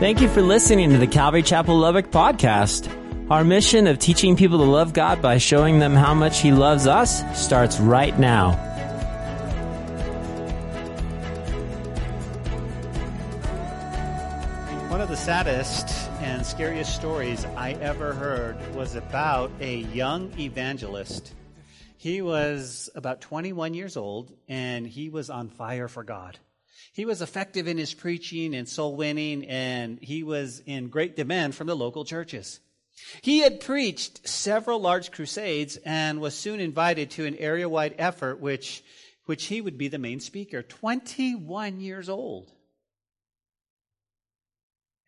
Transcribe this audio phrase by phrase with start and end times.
[0.00, 2.90] Thank you for listening to the Calvary Chapel Lubbock podcast.
[3.30, 6.86] Our mission of teaching people to love God by showing them how much He loves
[6.86, 8.52] us starts right now.
[14.88, 15.90] One of the saddest
[16.22, 21.34] and scariest stories I ever heard was about a young evangelist.
[21.98, 26.38] He was about 21 years old and he was on fire for God.
[26.92, 31.54] He was effective in his preaching and soul winning, and he was in great demand
[31.54, 32.60] from the local churches.
[33.22, 38.40] He had preached several large crusades and was soon invited to an area wide effort,
[38.40, 38.82] which,
[39.26, 40.62] which he would be the main speaker.
[40.62, 42.52] 21 years old.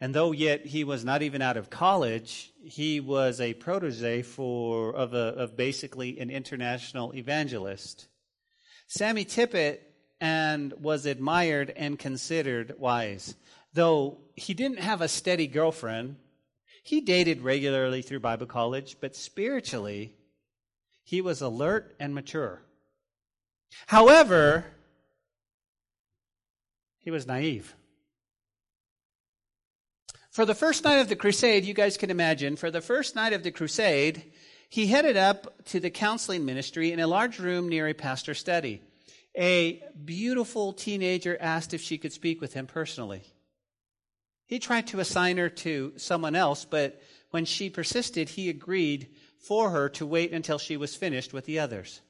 [0.01, 4.95] And though yet he was not even out of college, he was a protege for,
[4.95, 8.09] of, a, of basically an international evangelist.
[8.89, 9.79] Sammy Tippit
[10.23, 13.35] and was admired and considered wise.
[13.75, 16.15] Though he didn't have a steady girlfriend,
[16.85, 20.15] he dated regularly through Bible college, but spiritually,
[21.03, 22.63] he was alert and mature.
[23.89, 24.65] However,
[27.01, 27.75] he was naive.
[30.31, 33.33] For the first night of the crusade, you guys can imagine, for the first night
[33.33, 34.31] of the crusade,
[34.69, 38.83] he headed up to the counseling ministry in a large room near a pastor's study
[39.37, 43.23] a beautiful teenager asked if she could speak with him personally.
[44.47, 49.71] He tried to assign her to someone else, but when she persisted, he agreed for
[49.71, 52.01] her to wait until she was finished with the others.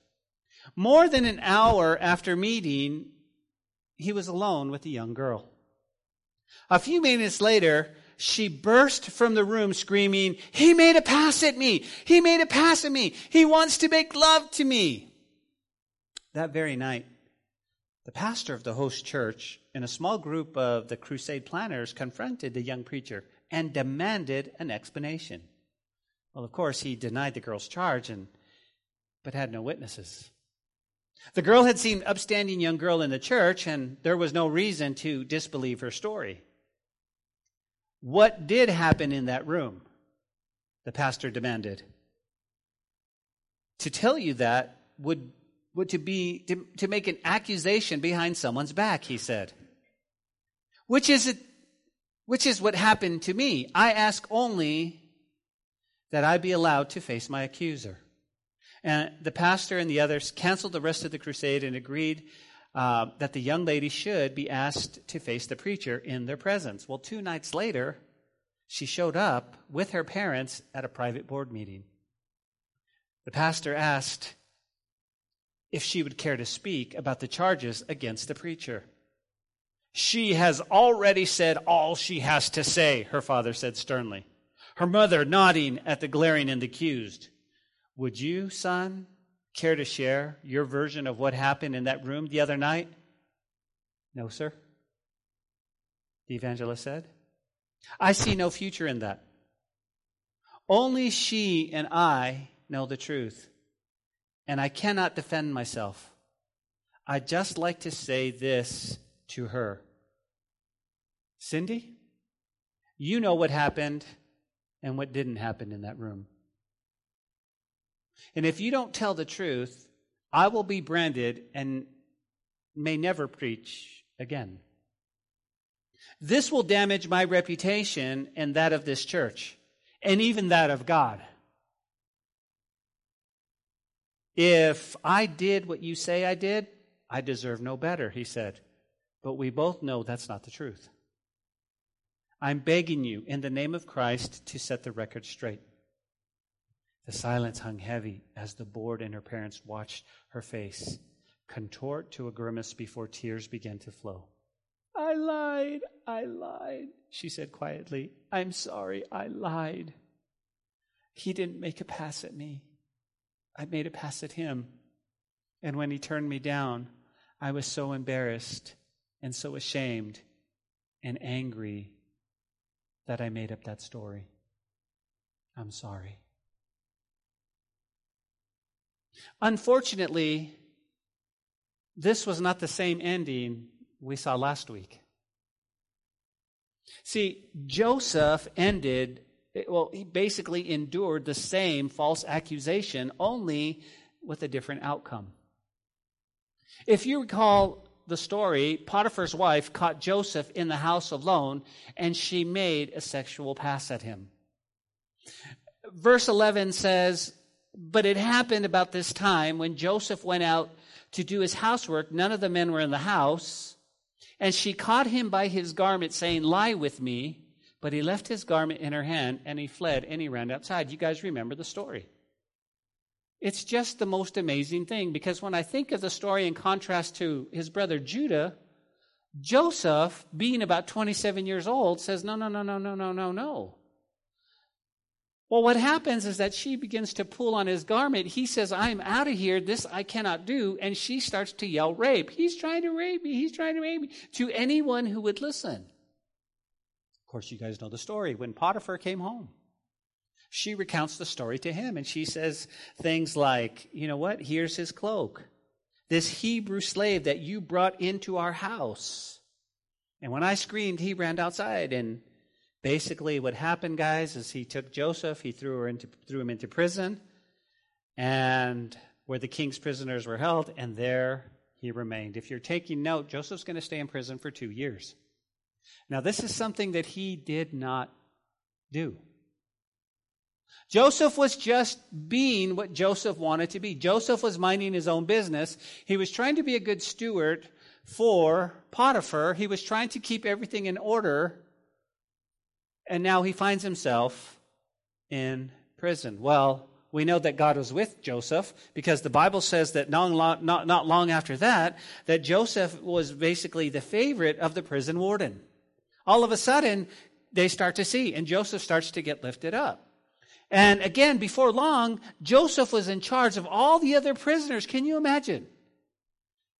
[0.74, 3.06] More than an hour after meeting,
[3.96, 5.48] he was alone with the young girl.
[6.68, 11.56] A few minutes later, she burst from the room screaming, He made a pass at
[11.56, 11.84] me!
[12.04, 13.14] He made a pass at me!
[13.30, 15.12] He wants to make love to me!
[16.34, 17.06] That very night,
[18.04, 22.54] the pastor of the host church and a small group of the crusade planners confronted
[22.54, 25.42] the young preacher and demanded an explanation.
[26.34, 28.26] Well, of course, he denied the girl's charge and
[29.22, 30.30] but had no witnesses.
[31.34, 34.94] The girl had seen upstanding young girl in the church and there was no reason
[34.96, 36.42] to disbelieve her story.
[38.00, 39.82] What did happen in that room?
[40.84, 41.84] The pastor demanded.
[43.78, 45.30] To tell you that would
[45.74, 49.52] would to be to, to make an accusation behind someone's back, he said.
[50.86, 51.38] Which is it
[52.26, 53.70] which is what happened to me.
[53.74, 55.02] I ask only
[56.12, 57.98] that I be allowed to face my accuser.
[58.84, 62.24] And the pastor and the others canceled the rest of the crusade and agreed
[62.74, 66.88] uh, that the young lady should be asked to face the preacher in their presence.
[66.88, 67.98] Well, two nights later,
[68.66, 71.84] she showed up with her parents at a private board meeting.
[73.24, 74.34] The pastor asked,
[75.72, 78.84] if she would care to speak about the charges against the preacher.
[79.92, 84.26] She has already said all she has to say, her father said sternly.
[84.76, 87.28] Her mother nodding at the glaring and accused.
[87.96, 89.06] Would you, son,
[89.54, 92.88] care to share your version of what happened in that room the other night?
[94.14, 94.52] No, sir.
[96.28, 97.08] The evangelist said.
[97.98, 99.24] I see no future in that.
[100.68, 103.48] Only she and I know the truth
[104.46, 106.10] and I cannot defend myself.
[107.06, 108.98] I'd just like to say this
[109.28, 109.82] to her
[111.38, 111.94] Cindy,
[112.98, 114.04] you know what happened
[114.82, 116.26] and what didn't happen in that room.
[118.36, 119.88] And if you don't tell the truth,
[120.32, 121.86] I will be branded and
[122.76, 124.60] may never preach again.
[126.20, 129.58] This will damage my reputation and that of this church,
[130.02, 131.20] and even that of God.
[134.34, 136.66] If I did what you say I did,
[137.10, 138.60] I deserve no better, he said.
[139.22, 140.88] But we both know that's not the truth.
[142.40, 145.60] I'm begging you, in the name of Christ, to set the record straight.
[147.06, 150.98] The silence hung heavy as the board and her parents watched her face
[151.48, 154.24] contort to a grimace before tears began to flow.
[154.96, 158.12] I lied, I lied, she said quietly.
[158.30, 159.92] I'm sorry, I lied.
[161.12, 162.62] He didn't make a pass at me.
[163.56, 164.66] I made a pass at him.
[165.62, 166.88] And when he turned me down,
[167.40, 168.74] I was so embarrassed
[169.22, 170.20] and so ashamed
[171.02, 171.90] and angry
[173.06, 174.26] that I made up that story.
[175.56, 176.18] I'm sorry.
[179.40, 180.56] Unfortunately,
[181.96, 183.68] this was not the same ending
[184.00, 185.00] we saw last week.
[187.04, 189.20] See, Joseph ended
[189.68, 193.82] well, he basically endured the same false accusation, only
[194.24, 195.32] with a different outcome.
[196.86, 201.62] If you recall the story, Potiphar's wife caught Joseph in the house alone,
[201.96, 204.30] and she made a sexual pass at him.
[205.92, 207.32] Verse 11 says,
[207.76, 210.70] But it happened about this time when Joseph went out
[211.12, 213.76] to do his housework, none of the men were in the house,
[214.40, 217.41] and she caught him by his garment, saying, Lie with me.
[217.82, 220.90] But he left his garment in her hand, and he fled, and he ran outside.
[220.90, 222.06] You guys remember the story.
[223.40, 227.16] It's just the most amazing thing because when I think of the story in contrast
[227.16, 228.54] to his brother Judah,
[229.40, 233.74] Joseph, being about 27 years old, says, No, no, no, no, no, no, no, no.
[235.50, 238.28] Well, what happens is that she begins to pull on his garment.
[238.28, 239.60] He says, I'm out of here.
[239.60, 240.78] This I cannot do.
[240.80, 242.30] And she starts to yell, Rape.
[242.30, 243.34] He's trying to rape me.
[243.34, 244.10] He's trying to rape me.
[244.34, 245.84] To anyone who would listen.
[247.32, 248.34] Course, you guys know the story.
[248.34, 249.48] When Potiphar came home,
[250.50, 252.68] she recounts the story to him and she says
[253.00, 254.42] things like, You know what?
[254.42, 255.42] Here's his cloak.
[256.10, 259.40] This Hebrew slave that you brought into our house.
[260.20, 261.94] And when I screamed, he ran outside.
[261.94, 262.20] And
[262.82, 266.68] basically, what happened, guys, is he took Joseph, he threw, her into, threw him into
[266.68, 267.18] prison,
[268.18, 268.94] and
[269.24, 271.44] where the king's prisoners were held, and there
[271.80, 272.36] he remained.
[272.36, 275.14] If you're taking note, Joseph's going to stay in prison for two years.
[276.08, 278.10] Now, this is something that he did not
[278.90, 279.16] do.
[280.90, 281.98] Joseph was just
[282.28, 283.94] being what Joseph wanted to be.
[283.94, 285.78] Joseph was minding his own business.
[286.04, 287.66] He was trying to be a good steward
[288.04, 289.54] for Potiphar.
[289.54, 291.64] He was trying to keep everything in order.
[293.08, 294.60] And now he finds himself
[295.30, 296.42] in prison.
[296.42, 300.86] Well, we know that God was with Joseph because the Bible says that not, not,
[300.86, 305.60] not long after that, that Joseph was basically the favorite of the prison warden.
[306.26, 307.08] All of a sudden,
[307.52, 310.08] they start to see, and Joseph starts to get lifted up.
[310.70, 314.86] And again, before long, Joseph was in charge of all the other prisoners.
[314.86, 315.66] Can you imagine?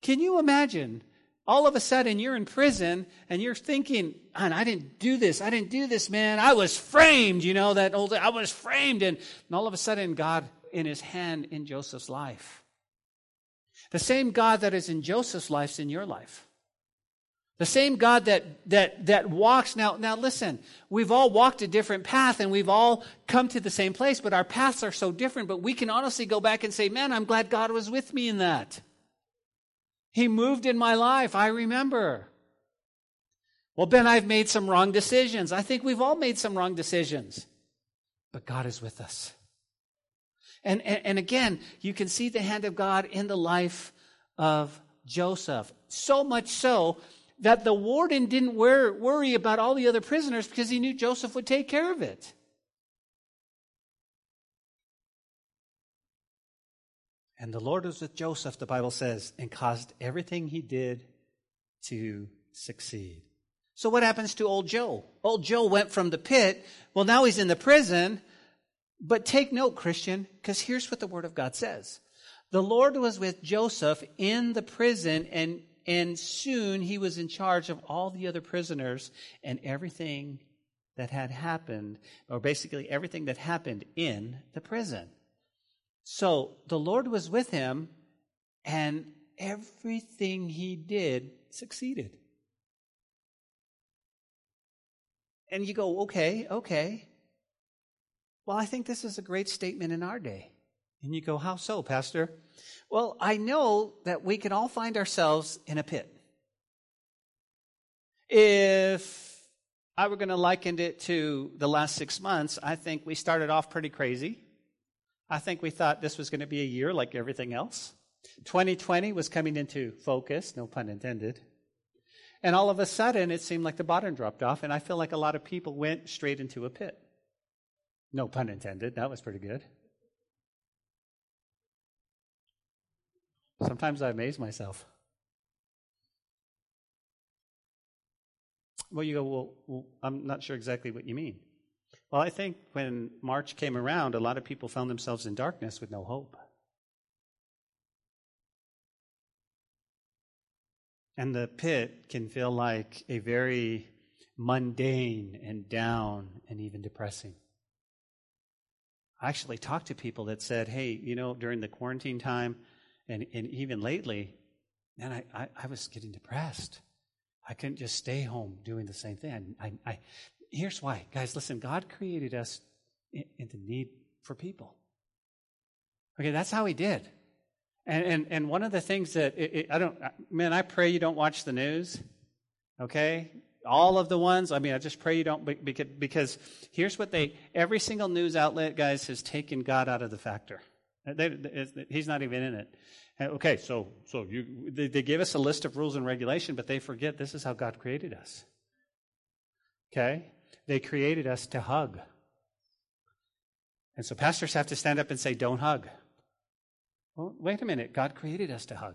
[0.00, 1.02] Can you imagine?
[1.46, 5.42] All of a sudden, you're in prison and you're thinking, man, I didn't do this.
[5.42, 6.38] I didn't do this, man.
[6.38, 9.02] I was framed, you know, that old, I was framed.
[9.02, 12.62] And, and all of a sudden, God in his hand in Joseph's life.
[13.90, 16.46] The same God that is in Joseph's life is in your life.
[17.62, 19.76] The same God that, that, that walks.
[19.76, 20.58] Now, now listen,
[20.90, 24.32] we've all walked a different path and we've all come to the same place, but
[24.32, 25.46] our paths are so different.
[25.46, 28.28] But we can honestly go back and say, man, I'm glad God was with me
[28.28, 28.80] in that.
[30.10, 31.36] He moved in my life.
[31.36, 32.26] I remember.
[33.76, 35.52] Well, Ben, I've made some wrong decisions.
[35.52, 37.46] I think we've all made some wrong decisions.
[38.32, 39.34] But God is with us.
[40.64, 43.92] And, and, and again, you can see the hand of God in the life
[44.36, 45.72] of Joseph.
[45.86, 46.96] So much so
[47.42, 51.46] that the warden didn't worry about all the other prisoners because he knew Joseph would
[51.46, 52.32] take care of it.
[57.38, 61.04] And the Lord was with Joseph, the Bible says, and caused everything he did
[61.86, 63.22] to succeed.
[63.74, 65.04] So, what happens to old Joe?
[65.24, 66.64] Old Joe went from the pit.
[66.94, 68.20] Well, now he's in the prison.
[69.00, 71.98] But take note, Christian, because here's what the Word of God says
[72.52, 77.70] The Lord was with Joseph in the prison, and and soon he was in charge
[77.70, 79.10] of all the other prisoners
[79.42, 80.38] and everything
[80.96, 81.98] that had happened,
[82.28, 85.08] or basically everything that happened in the prison.
[86.04, 87.88] So the Lord was with him,
[88.64, 89.06] and
[89.38, 92.10] everything he did succeeded.
[95.50, 97.08] And you go, okay, okay.
[98.46, 100.50] Well, I think this is a great statement in our day.
[101.02, 102.32] And you go, how so, Pastor?
[102.90, 106.08] Well, I know that we can all find ourselves in a pit.
[108.28, 109.40] If
[109.96, 113.50] I were going to liken it to the last six months, I think we started
[113.50, 114.38] off pretty crazy.
[115.28, 117.94] I think we thought this was going to be a year like everything else.
[118.44, 121.40] 2020 was coming into focus, no pun intended.
[122.42, 124.96] And all of a sudden, it seemed like the bottom dropped off, and I feel
[124.96, 126.98] like a lot of people went straight into a pit.
[128.12, 128.96] No pun intended.
[128.96, 129.62] That was pretty good.
[133.64, 134.86] Sometimes I amaze myself.
[138.90, 141.40] Well, you go, well, well, I'm not sure exactly what you mean.
[142.10, 145.80] Well, I think when March came around, a lot of people found themselves in darkness
[145.80, 146.36] with no hope.
[151.16, 153.88] And the pit can feel like a very
[154.36, 157.34] mundane and down and even depressing.
[159.20, 162.56] I actually talked to people that said, hey, you know, during the quarantine time,
[163.12, 164.34] and, and even lately,
[164.96, 166.80] man, I, I, I, was getting depressed.
[167.46, 169.54] I couldn't just stay home doing the same thing.
[169.60, 169.98] I, I,
[170.50, 171.04] here's why.
[171.12, 172.60] Guys, listen, God created us
[173.12, 173.88] in, in the need
[174.22, 174.74] for people.
[176.18, 177.06] Okay, that's how He did.
[177.86, 179.98] And, and, and one of the things that it, it, I don't,
[180.30, 182.00] man, I pray you don't watch the news,
[182.80, 183.30] okay?
[183.66, 186.38] All of the ones, I mean, I just pray you don't, because, because
[186.70, 190.60] here's what they, every single news outlet, guys, has taken God out of the factor.
[191.06, 192.74] Uh, they, they, he's not even in it.
[193.20, 196.54] Uh, okay, so, so you, they, they give us a list of rules and regulation,
[196.54, 198.44] but they forget this is how God created us.
[199.92, 200.26] Okay?
[200.66, 201.98] They created us to hug.
[203.96, 205.88] And so pastors have to stand up and say, don't hug.
[207.16, 207.92] Well, wait a minute.
[207.92, 208.94] God created us to hug.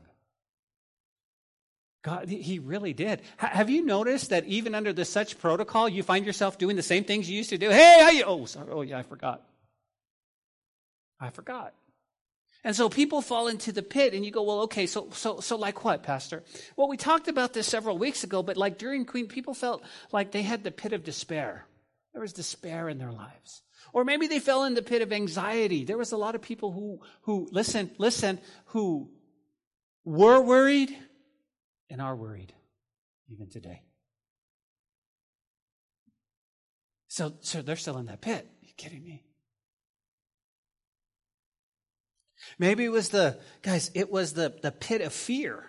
[2.04, 3.20] God, he really did.
[3.42, 6.84] H- have you noticed that even under the such protocol, you find yourself doing the
[6.84, 7.70] same things you used to do?
[7.70, 8.24] Hey, how you?
[8.26, 8.70] Oh, sorry.
[8.72, 9.44] Oh, yeah, I forgot.
[11.20, 11.74] I forgot.
[12.64, 15.56] And so people fall into the pit and you go, well, okay, so, so, so
[15.56, 16.44] like what, Pastor?
[16.76, 20.32] Well, we talked about this several weeks ago, but like during Queen, people felt like
[20.32, 21.66] they had the pit of despair.
[22.14, 23.62] There was despair in their lives.
[23.94, 25.86] Or maybe they fell in the pit of anxiety.
[25.86, 29.12] There was a lot of people who, who, listen, listen, who
[30.04, 30.96] were worried
[31.90, 32.54] and are worried
[33.32, 33.84] even today.
[37.08, 38.46] So, so they're still in that pit.
[38.46, 39.24] Are you kidding me?
[42.58, 45.66] Maybe it was the, guys, it was the, the pit of fear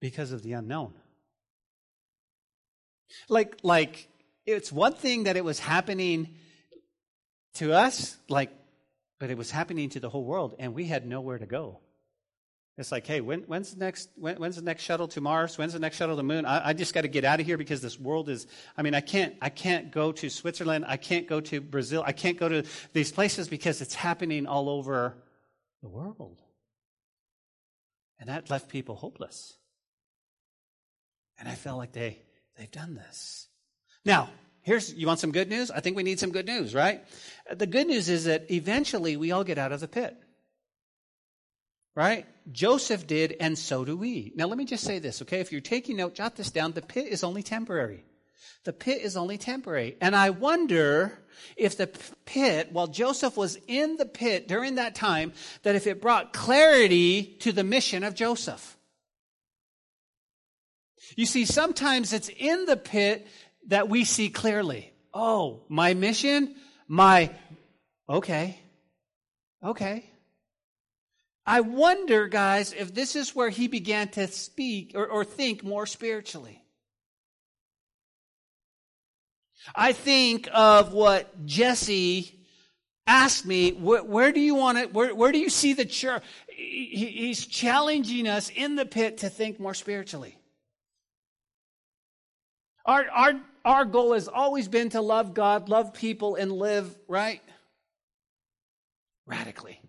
[0.00, 0.94] because of the unknown.
[3.28, 4.08] Like, like,
[4.46, 6.34] it's one thing that it was happening
[7.54, 8.50] to us, like,
[9.18, 11.78] but it was happening to the whole world, and we had nowhere to go.
[12.78, 15.58] It's like, hey, when, when's the next when, when's the next shuttle to Mars?
[15.58, 16.46] When's the next shuttle to the moon?
[16.46, 18.46] I, I just got to get out of here because this world is.
[18.76, 20.86] I mean, I can't I can't go to Switzerland.
[20.88, 22.02] I can't go to Brazil.
[22.06, 22.64] I can't go to
[22.94, 25.14] these places because it's happening all over
[25.82, 26.40] the world,
[28.18, 29.54] and that left people hopeless.
[31.38, 32.22] And I felt like they
[32.56, 33.48] they've done this.
[34.06, 34.30] Now,
[34.62, 35.70] here's you want some good news?
[35.70, 37.04] I think we need some good news, right?
[37.54, 40.16] The good news is that eventually we all get out of the pit.
[41.94, 42.26] Right?
[42.50, 44.32] Joseph did, and so do we.
[44.34, 45.40] Now, let me just say this, okay?
[45.40, 46.72] If you're taking note, jot this down.
[46.72, 48.04] The pit is only temporary.
[48.64, 49.96] The pit is only temporary.
[50.00, 51.18] And I wonder
[51.56, 51.88] if the
[52.24, 55.32] pit, while Joseph was in the pit during that time,
[55.64, 58.76] that if it brought clarity to the mission of Joseph.
[61.16, 63.26] You see, sometimes it's in the pit
[63.66, 64.92] that we see clearly.
[65.12, 66.54] Oh, my mission,
[66.88, 67.30] my,
[68.08, 68.58] okay,
[69.62, 70.11] okay.
[71.44, 75.86] I wonder, guys, if this is where he began to speak or, or think more
[75.86, 76.62] spiritually.
[79.74, 82.38] I think of what Jesse
[83.06, 86.22] asked me, where, where do you want to, where, where do you see the church?
[86.48, 90.38] He, he's challenging us in the pit to think more spiritually.
[92.86, 93.32] Our, our,
[93.64, 97.40] our goal has always been to love God, love people, and live, right?
[99.26, 99.81] Radically.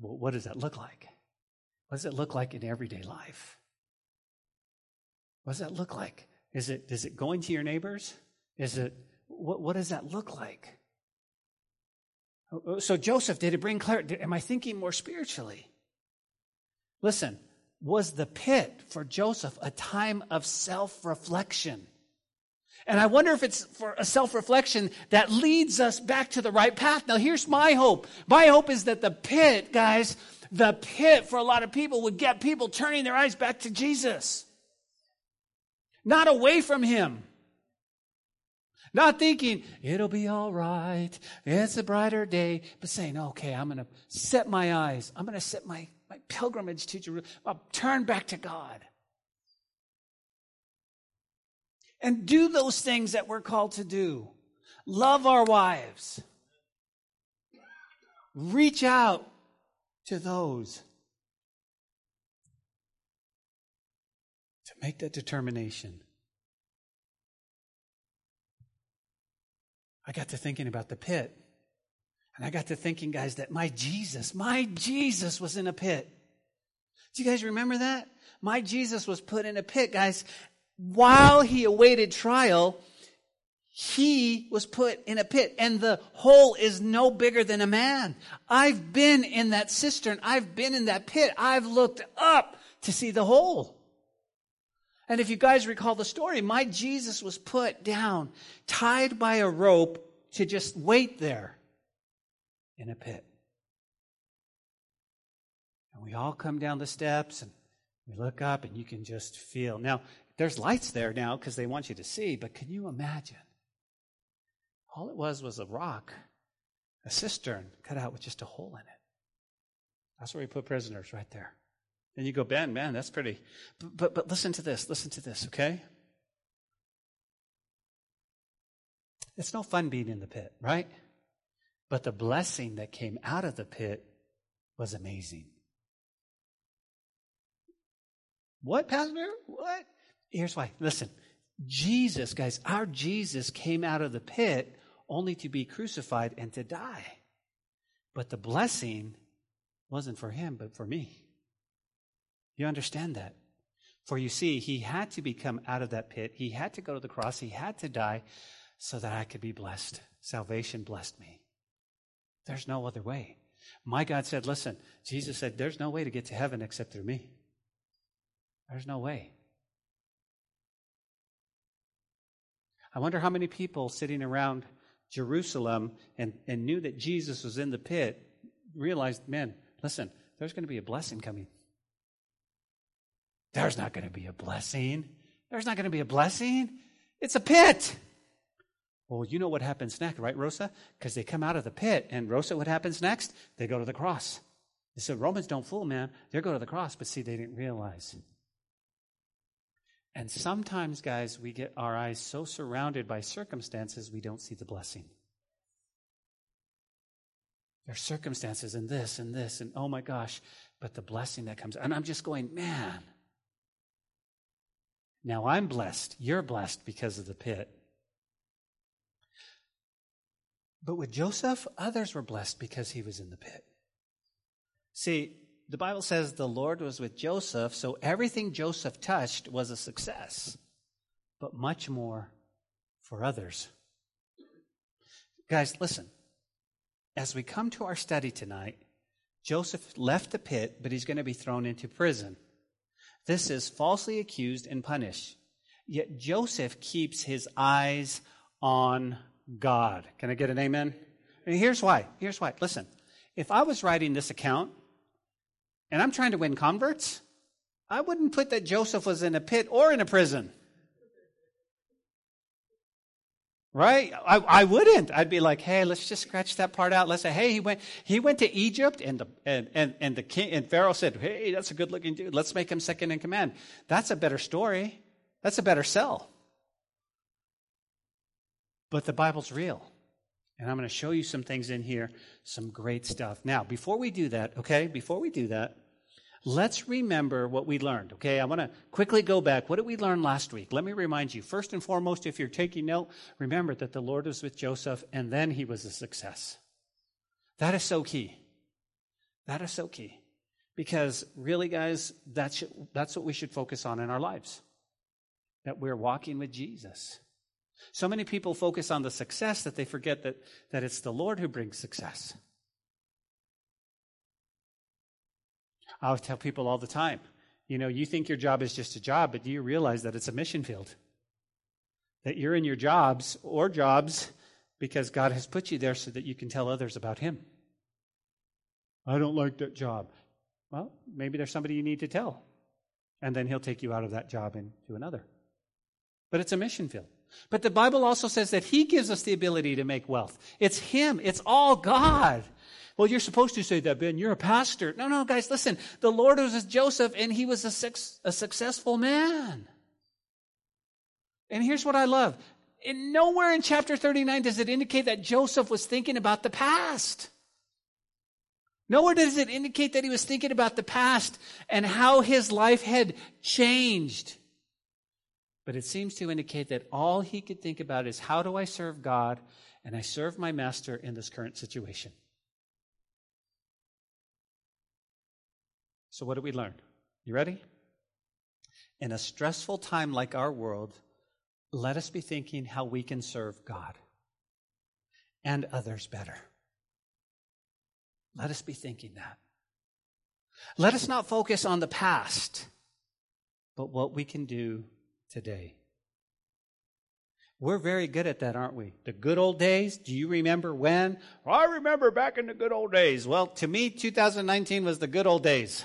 [0.00, 1.08] What does that look like?
[1.88, 3.58] What does it look like in everyday life?
[5.44, 6.28] What does that look like?
[6.52, 8.14] Is it, is it going to your neighbors?
[8.58, 8.96] Is it,
[9.28, 10.78] what, what does that look like?
[12.52, 14.16] Oh, so Joseph, did it bring clarity?
[14.20, 15.70] Am I thinking more spiritually?
[17.02, 17.38] Listen,
[17.82, 21.86] was the pit for Joseph a time of self reflection?
[22.88, 26.50] And I wonder if it's for a self reflection that leads us back to the
[26.50, 27.06] right path.
[27.06, 28.06] Now, here's my hope.
[28.26, 30.16] My hope is that the pit, guys,
[30.50, 33.70] the pit for a lot of people would get people turning their eyes back to
[33.70, 34.46] Jesus,
[36.02, 37.24] not away from Him.
[38.94, 41.10] Not thinking, it'll be all right,
[41.44, 45.34] it's a brighter day, but saying, okay, I'm going to set my eyes, I'm going
[45.34, 48.80] to set my, my pilgrimage to Jerusalem, I'll turn back to God
[52.00, 54.28] and do those things that we're called to do.
[54.86, 56.20] Love our wives.
[58.34, 59.28] Reach out
[60.06, 60.80] to those
[64.66, 66.00] to make that determination.
[70.06, 71.34] I got to thinking about the pit.
[72.36, 76.08] And I got to thinking, guys, that my Jesus, my Jesus was in a pit.
[77.14, 78.08] Do you guys remember that?
[78.40, 80.24] My Jesus was put in a pit, guys
[80.78, 82.80] while he awaited trial,
[83.68, 88.16] he was put in a pit and the hole is no bigger than a man.
[88.48, 90.18] I've been in that cistern.
[90.22, 91.32] I've been in that pit.
[91.36, 93.76] I've looked up to see the hole.
[95.08, 98.30] And if you guys recall the story, my Jesus was put down,
[98.66, 101.56] tied by a rope to just wait there
[102.76, 103.24] in a pit.
[105.94, 107.50] And we all come down the steps and
[108.06, 109.78] we look up and you can just feel.
[109.78, 110.02] Now,
[110.38, 113.36] there's lights there now because they want you to see, but can you imagine?
[114.94, 116.12] All it was was a rock,
[117.04, 118.98] a cistern cut out with just a hole in it.
[120.18, 121.52] That's where we put prisoners, right there.
[122.16, 123.40] And you go, Ben, man, that's pretty.
[123.78, 124.88] But, but, but listen to this.
[124.88, 125.82] Listen to this, okay?
[129.36, 130.88] It's no fun being in the pit, right?
[131.88, 134.04] But the blessing that came out of the pit
[134.76, 135.46] was amazing.
[138.62, 139.26] What, Pastor?
[139.46, 139.84] What?
[140.30, 140.72] Here's why.
[140.80, 141.10] Listen,
[141.66, 146.62] Jesus, guys, our Jesus came out of the pit only to be crucified and to
[146.62, 147.04] die.
[148.14, 149.14] But the blessing
[149.90, 151.24] wasn't for him, but for me.
[152.56, 153.36] You understand that?
[154.04, 156.32] For you see, he had to become out of that pit.
[156.34, 157.38] He had to go to the cross.
[157.38, 158.22] He had to die
[158.78, 160.00] so that I could be blessed.
[160.20, 161.40] Salvation blessed me.
[162.46, 163.36] There's no other way.
[163.84, 167.04] My God said, listen, Jesus said, there's no way to get to heaven except through
[167.04, 167.30] me.
[168.70, 169.32] There's no way.
[172.98, 174.66] I wonder how many people sitting around
[175.08, 178.28] Jerusalem and, and knew that Jesus was in the pit
[178.74, 181.46] realized, man, listen, there's going to be a blessing coming.
[183.54, 185.04] There's not going to be a blessing.
[185.48, 186.70] There's not going to be a blessing.
[187.20, 187.94] It's a pit.
[189.08, 190.72] Well, you know what happens next, right, Rosa?
[190.98, 193.32] Because they come out of the pit, and Rosa, what happens next?
[193.58, 194.40] They go to the cross.
[194.96, 196.10] Said, Romans don't fool, man.
[196.32, 198.16] They go to the cross, but see, they didn't realize.
[200.18, 204.64] And sometimes, guys, we get our eyes so surrounded by circumstances, we don't see the
[204.64, 205.04] blessing.
[207.86, 210.40] There's circumstances and this and this, and oh my gosh,
[210.80, 211.76] but the blessing that comes.
[211.76, 212.98] And I'm just going, man.
[215.22, 216.16] Now I'm blessed.
[216.18, 217.70] You're blessed because of the pit.
[220.82, 223.64] But with Joseph, others were blessed because he was in the pit.
[224.94, 225.36] See,
[225.68, 230.56] the Bible says the Lord was with Joseph, so everything Joseph touched was a success,
[231.40, 232.30] but much more
[233.02, 233.68] for others.
[235.48, 236.08] Guys, listen.
[237.16, 238.78] As we come to our study tonight,
[239.44, 242.36] Joseph left the pit, but he's going to be thrown into prison.
[243.26, 245.36] This is falsely accused and punished.
[245.86, 248.20] Yet Joseph keeps his eyes
[248.62, 249.18] on
[249.58, 250.06] God.
[250.18, 250.94] Can I get an amen?
[251.46, 252.06] And here's why.
[252.18, 252.54] Here's why.
[252.60, 252.86] Listen,
[253.36, 254.70] if I was writing this account
[255.90, 257.20] and I'm trying to win converts,
[257.90, 260.52] I wouldn't put that Joseph was in a pit or in a prison.
[263.74, 264.12] Right?
[264.26, 265.10] I, I wouldn't.
[265.10, 267.06] I'd be like, hey, let's just scratch that part out.
[267.06, 270.22] Let's say, hey, he went he went to Egypt and the and, and, and the
[270.22, 272.34] king and Pharaoh said, Hey, that's a good looking dude.
[272.34, 273.52] Let's make him second in command.
[273.86, 275.00] That's a better story.
[275.42, 276.28] That's a better sell.
[278.90, 279.84] But the Bible's real.
[280.58, 282.10] And I'm going to show you some things in here,
[282.42, 283.38] some great stuff.
[283.44, 285.76] Now, before we do that, okay, before we do that,
[286.44, 288.40] let's remember what we learned, okay?
[288.40, 289.68] I want to quickly go back.
[289.68, 290.72] What did we learn last week?
[290.72, 291.42] Let me remind you.
[291.42, 295.32] First and foremost, if you're taking note, remember that the Lord was with Joseph and
[295.32, 296.58] then he was a success.
[297.58, 298.36] That is so key.
[299.46, 300.18] That is so key.
[300.76, 304.62] Because really, guys, that's, that's what we should focus on in our lives.
[305.64, 307.18] That we're walking with Jesus.
[307.92, 310.36] So many people focus on the success that they forget that,
[310.70, 312.34] that it's the Lord who brings success.
[316.00, 317.20] I tell people all the time,
[317.66, 320.14] you know, you think your job is just a job, but do you realize that
[320.14, 320.94] it's a mission field?
[322.24, 324.30] That you're in your jobs or jobs
[324.78, 327.38] because God has put you there so that you can tell others about Him.
[329.06, 330.10] I don't like that job.
[330.70, 332.42] Well, maybe there's somebody you need to tell.
[333.20, 335.24] And then He'll take you out of that job into another.
[336.30, 337.06] But it's a mission field.
[337.50, 340.38] But the Bible also says that He gives us the ability to make wealth.
[340.60, 342.44] It's Him, it's all God.
[342.96, 344.18] Well, you're supposed to say that, Ben.
[344.18, 344.92] You're a pastor.
[344.96, 345.78] No, no, guys, listen.
[346.00, 347.92] The Lord was Joseph, and he was a,
[348.24, 349.68] a successful man.
[351.48, 352.36] And here's what I love.
[352.84, 357.30] And nowhere in chapter 39 does it indicate that Joseph was thinking about the past.
[358.88, 361.38] Nowhere does it indicate that he was thinking about the past
[361.68, 364.37] and how his life had changed.
[365.68, 368.64] But it seems to indicate that all he could think about is how do I
[368.64, 369.38] serve God
[369.84, 372.10] and I serve my master in this current situation.
[376.08, 376.72] So, what did we learn?
[377.26, 377.62] You ready?
[379.02, 380.98] In a stressful time like our world,
[381.70, 383.98] let us be thinking how we can serve God
[385.44, 386.38] and others better.
[388.34, 389.36] Let us be thinking that.
[390.78, 392.66] Let us not focus on the past,
[393.76, 394.84] but what we can do
[395.30, 395.74] today.
[397.60, 398.92] We're very good at that, aren't we?
[399.04, 399.98] The good old days.
[399.98, 401.18] Do you remember when?
[401.44, 403.26] Well, I remember back in the good old days.
[403.26, 405.84] Well, to me, 2019 was the good old days.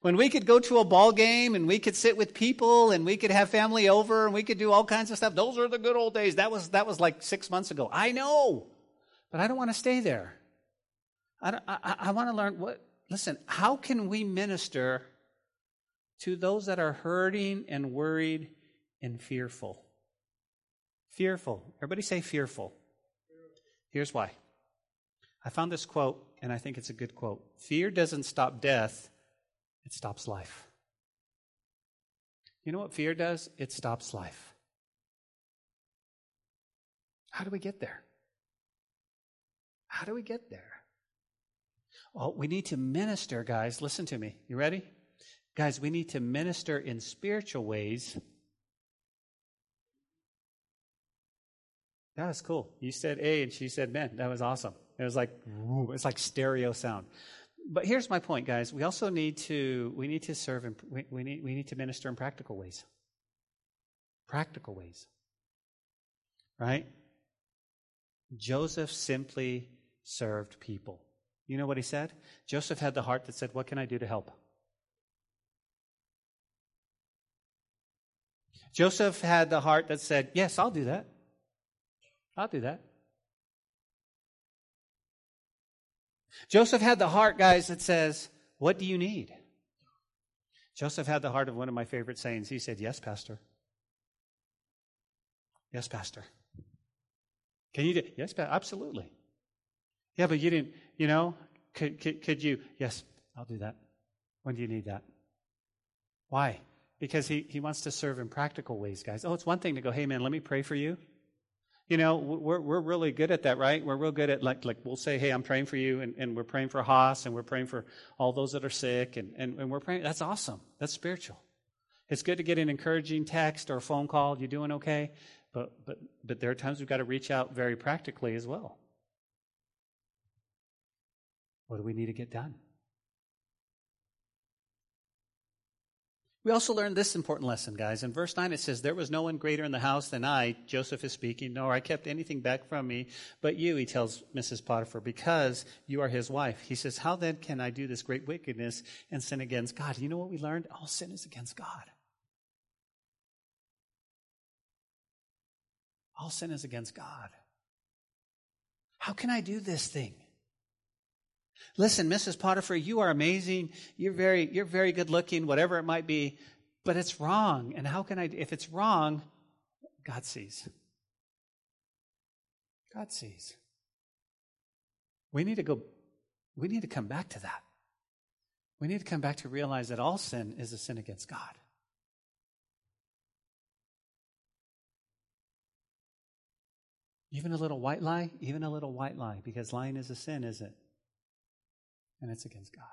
[0.00, 3.04] When we could go to a ball game and we could sit with people and
[3.04, 5.34] we could have family over and we could do all kinds of stuff.
[5.34, 6.36] Those are the good old days.
[6.36, 7.88] That was, that was like six months ago.
[7.92, 8.66] I know.
[9.30, 10.34] but I don't want to stay there.
[11.42, 15.06] I, I, I want to learn what, listen, how can we minister
[16.22, 18.48] to those that are hurting and worried
[19.00, 19.82] and fearful?
[21.10, 21.64] Fearful.
[21.78, 22.72] Everybody say fearful.
[23.90, 24.30] Here's why.
[25.44, 27.42] I found this quote, and I think it's a good quote.
[27.56, 29.10] Fear doesn't stop death,
[29.84, 30.68] it stops life.
[32.64, 33.50] You know what fear does?
[33.58, 34.54] It stops life.
[37.32, 38.02] How do we get there?
[39.88, 40.82] How do we get there?
[42.14, 43.82] Well, we need to minister, guys.
[43.82, 44.36] Listen to me.
[44.46, 44.84] You ready?
[45.54, 48.18] Guys, we need to minister in spiritual ways.
[52.16, 52.70] That was cool.
[52.80, 54.12] You said A and she said men.
[54.16, 54.74] That was awesome.
[54.98, 55.30] It was like
[55.90, 57.06] it's like stereo sound.
[57.68, 58.72] But here's my point, guys.
[58.72, 61.76] We also need to we need to serve and we, we need we need to
[61.76, 62.84] minister in practical ways.
[64.28, 65.06] Practical ways.
[66.58, 66.86] Right?
[68.36, 69.68] Joseph simply
[70.04, 71.00] served people.
[71.46, 72.12] You know what he said?
[72.46, 74.30] Joseph had the heart that said, What can I do to help?
[78.72, 81.06] Joseph had the heart that said, Yes, I'll do that.
[82.36, 82.80] I'll do that.
[86.48, 89.32] Joseph had the heart, guys, that says, What do you need?
[90.74, 92.48] Joseph had the heart of one of my favorite sayings.
[92.48, 93.38] He said, Yes, Pastor.
[95.72, 96.24] Yes, Pastor.
[97.74, 98.02] Can you do?
[98.16, 99.10] Yes, absolutely.
[100.16, 101.34] Yeah, but you didn't, you know,
[101.74, 102.60] could, could, could you?
[102.78, 103.04] Yes,
[103.36, 103.76] I'll do that.
[104.42, 105.02] When do you need that?
[106.28, 106.60] Why?
[107.02, 109.24] Because he, he wants to serve in practical ways, guys.
[109.24, 110.96] Oh, it's one thing to go, hey, man, let me pray for you.
[111.88, 113.84] You know, we're, we're really good at that, right?
[113.84, 116.36] We're real good at, like, like we'll say, hey, I'm praying for you, and, and
[116.36, 117.86] we're praying for Haas, and we're praying for
[118.18, 120.04] all those that are sick, and, and, and we're praying.
[120.04, 120.60] That's awesome.
[120.78, 121.42] That's spiritual.
[122.08, 124.38] It's good to get an encouraging text or a phone call.
[124.38, 125.10] You doing okay?
[125.52, 128.78] But, but, but there are times we've got to reach out very practically as well.
[131.66, 132.54] What do we need to get done?
[136.44, 138.02] We also learned this important lesson, guys.
[138.02, 140.56] In verse 9, it says, There was no one greater in the house than I,
[140.66, 143.06] Joseph is speaking, nor I kept anything back from me,
[143.40, 144.64] but you, he tells Mrs.
[144.64, 146.60] Potiphar, because you are his wife.
[146.62, 149.98] He says, How then can I do this great wickedness and sin against God?
[149.98, 150.66] You know what we learned?
[150.72, 151.84] All sin is against God.
[156.20, 157.30] All sin is against God.
[158.98, 160.14] How can I do this thing?
[161.76, 162.38] Listen, Mrs.
[162.38, 163.70] Potiphar, you are amazing.
[163.96, 166.38] You're very, you're very good looking, whatever it might be,
[166.84, 167.74] but it's wrong.
[167.76, 169.22] And how can I, if it's wrong,
[170.04, 170.68] God sees.
[172.94, 173.54] God sees.
[175.32, 175.82] We need to go,
[176.56, 177.62] we need to come back to that.
[178.80, 181.38] We need to come back to realize that all sin is a sin against God.
[187.30, 190.44] Even a little white lie, even a little white lie, because lying is a sin,
[190.44, 190.74] is it?
[192.22, 192.84] And it's against God.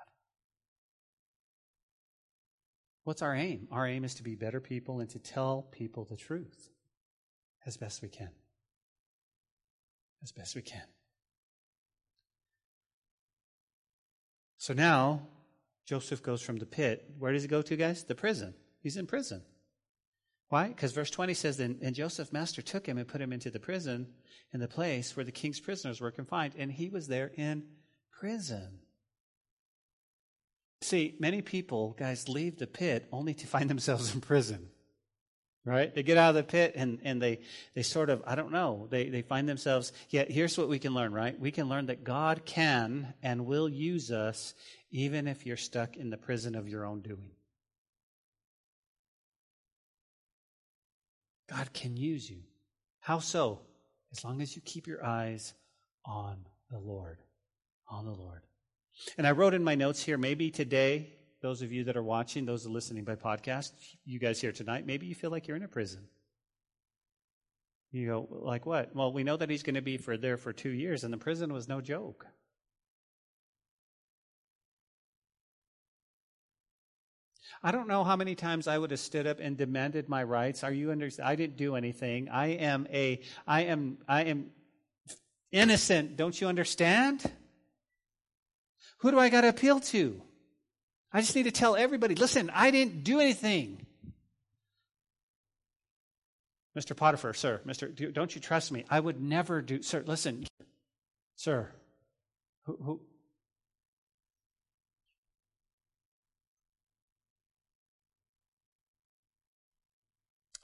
[3.04, 3.68] What's our aim?
[3.70, 6.68] Our aim is to be better people and to tell people the truth
[7.64, 8.30] as best we can.
[10.22, 10.82] As best we can.
[14.58, 15.22] So now,
[15.86, 17.04] Joseph goes from the pit.
[17.18, 18.04] Where does he go to, guys?
[18.04, 18.52] The prison.
[18.82, 19.42] He's in prison.
[20.50, 20.68] Why?
[20.68, 23.60] Because verse 20 says, and, and Joseph's master took him and put him into the
[23.60, 24.08] prison
[24.52, 27.64] in the place where the king's prisoners were confined, and he was there in
[28.12, 28.80] prison.
[30.82, 34.68] See, many people, guys, leave the pit only to find themselves in prison.
[35.66, 35.94] Right?
[35.94, 37.40] They get out of the pit and, and they,
[37.74, 39.92] they sort of, I don't know, they, they find themselves.
[40.08, 41.38] Yet here's what we can learn, right?
[41.38, 44.54] We can learn that God can and will use us
[44.90, 47.30] even if you're stuck in the prison of your own doing.
[51.50, 52.38] God can use you.
[53.00, 53.60] How so?
[54.12, 55.52] As long as you keep your eyes
[56.06, 57.18] on the Lord.
[57.88, 58.42] On the Lord.
[59.16, 62.44] And I wrote in my notes here, maybe today, those of you that are watching,
[62.44, 63.72] those are listening by podcast,
[64.04, 66.06] you guys here tonight, maybe you feel like you're in a prison.
[67.92, 68.94] You go, like what?
[68.94, 71.18] Well, we know that he's going to be for there for two years, and the
[71.18, 72.26] prison was no joke.
[77.62, 80.64] I don't know how many times I would have stood up and demanded my rights.
[80.64, 81.10] Are you under?
[81.22, 82.28] I didn't do anything.
[82.30, 83.20] I am a.
[83.46, 83.98] I am.
[84.08, 84.50] I am
[85.52, 86.16] innocent.
[86.16, 87.30] Don't you understand?
[89.00, 90.20] Who do I got to appeal to?
[91.12, 92.14] I just need to tell everybody.
[92.14, 93.86] Listen, I didn't do anything.
[96.78, 96.96] Mr.
[96.96, 98.12] Potiphar, sir, Mr.
[98.12, 98.84] Don't you trust me?
[98.88, 99.82] I would never do.
[99.82, 100.46] Sir, listen,
[101.34, 101.68] sir.
[102.66, 103.00] Who, who,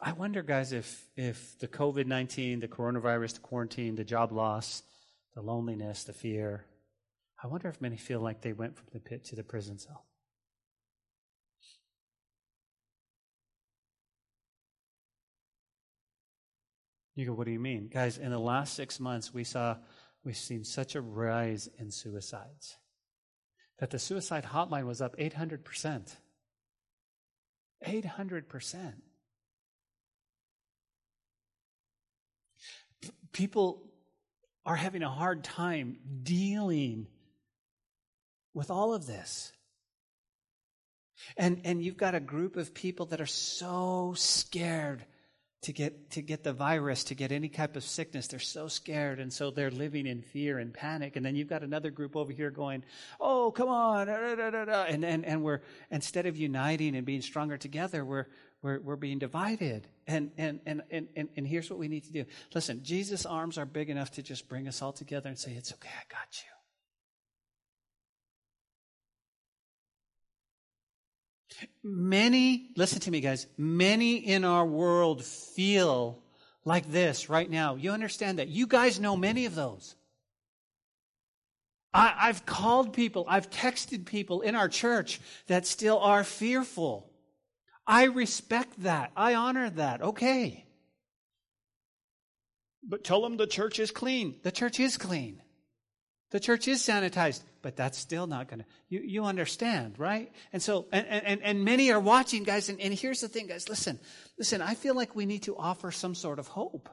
[0.01, 4.83] I wonder, guys, if, if the COVID 19, the coronavirus, the quarantine, the job loss,
[5.35, 6.65] the loneliness, the fear.
[7.47, 10.05] I wonder if many feel like they went from the pit to the prison cell.
[17.15, 17.87] You go, what do you mean?
[17.87, 19.77] Guys, in the last six months, we saw,
[20.25, 22.79] we've seen such a rise in suicides
[23.79, 26.17] that the suicide hotline was up 800%.
[27.87, 28.93] 800%.
[33.31, 33.85] People
[34.65, 37.07] are having a hard time dealing
[38.57, 39.53] with all of this.
[41.37, 45.05] And, and you've got a group of people that are so scared
[45.63, 48.29] to get to get the virus, to get any type of sickness.
[48.29, 51.17] They're so scared, and so they're living in fear and panic.
[51.17, 52.85] And then you've got another group over here going,
[53.19, 58.27] "Oh, come on!" And and and we're instead of uniting and being stronger together, we're
[58.63, 59.89] we're we're being divided.
[60.07, 62.25] And and and and and, and here's what we need to do.
[62.55, 65.73] Listen, Jesus' arms are big enough to just bring us all together and say, "It's
[65.73, 66.56] okay, I got you."
[71.83, 76.23] Many, listen to me, guys, many in our world feel
[76.65, 77.77] like this right now.
[77.77, 78.49] You understand that?
[78.49, 79.95] You guys know many of those.
[81.95, 87.11] I, have called people, I've texted people in our church that still are fearful.
[87.87, 89.13] I respect that.
[89.17, 90.03] I honor that.
[90.03, 90.67] Okay.
[92.83, 94.37] But tell them the church is clean.
[94.43, 95.41] The church is clean.
[96.37, 100.31] The church is sanitized, but that's still not going to, you, you understand, right?
[100.53, 103.71] And so, and, and, and many are watching, guys, and, and here's the thing, guys,
[103.71, 103.99] listen,
[104.39, 106.91] listen, I feel like we need to offer some sort of hope.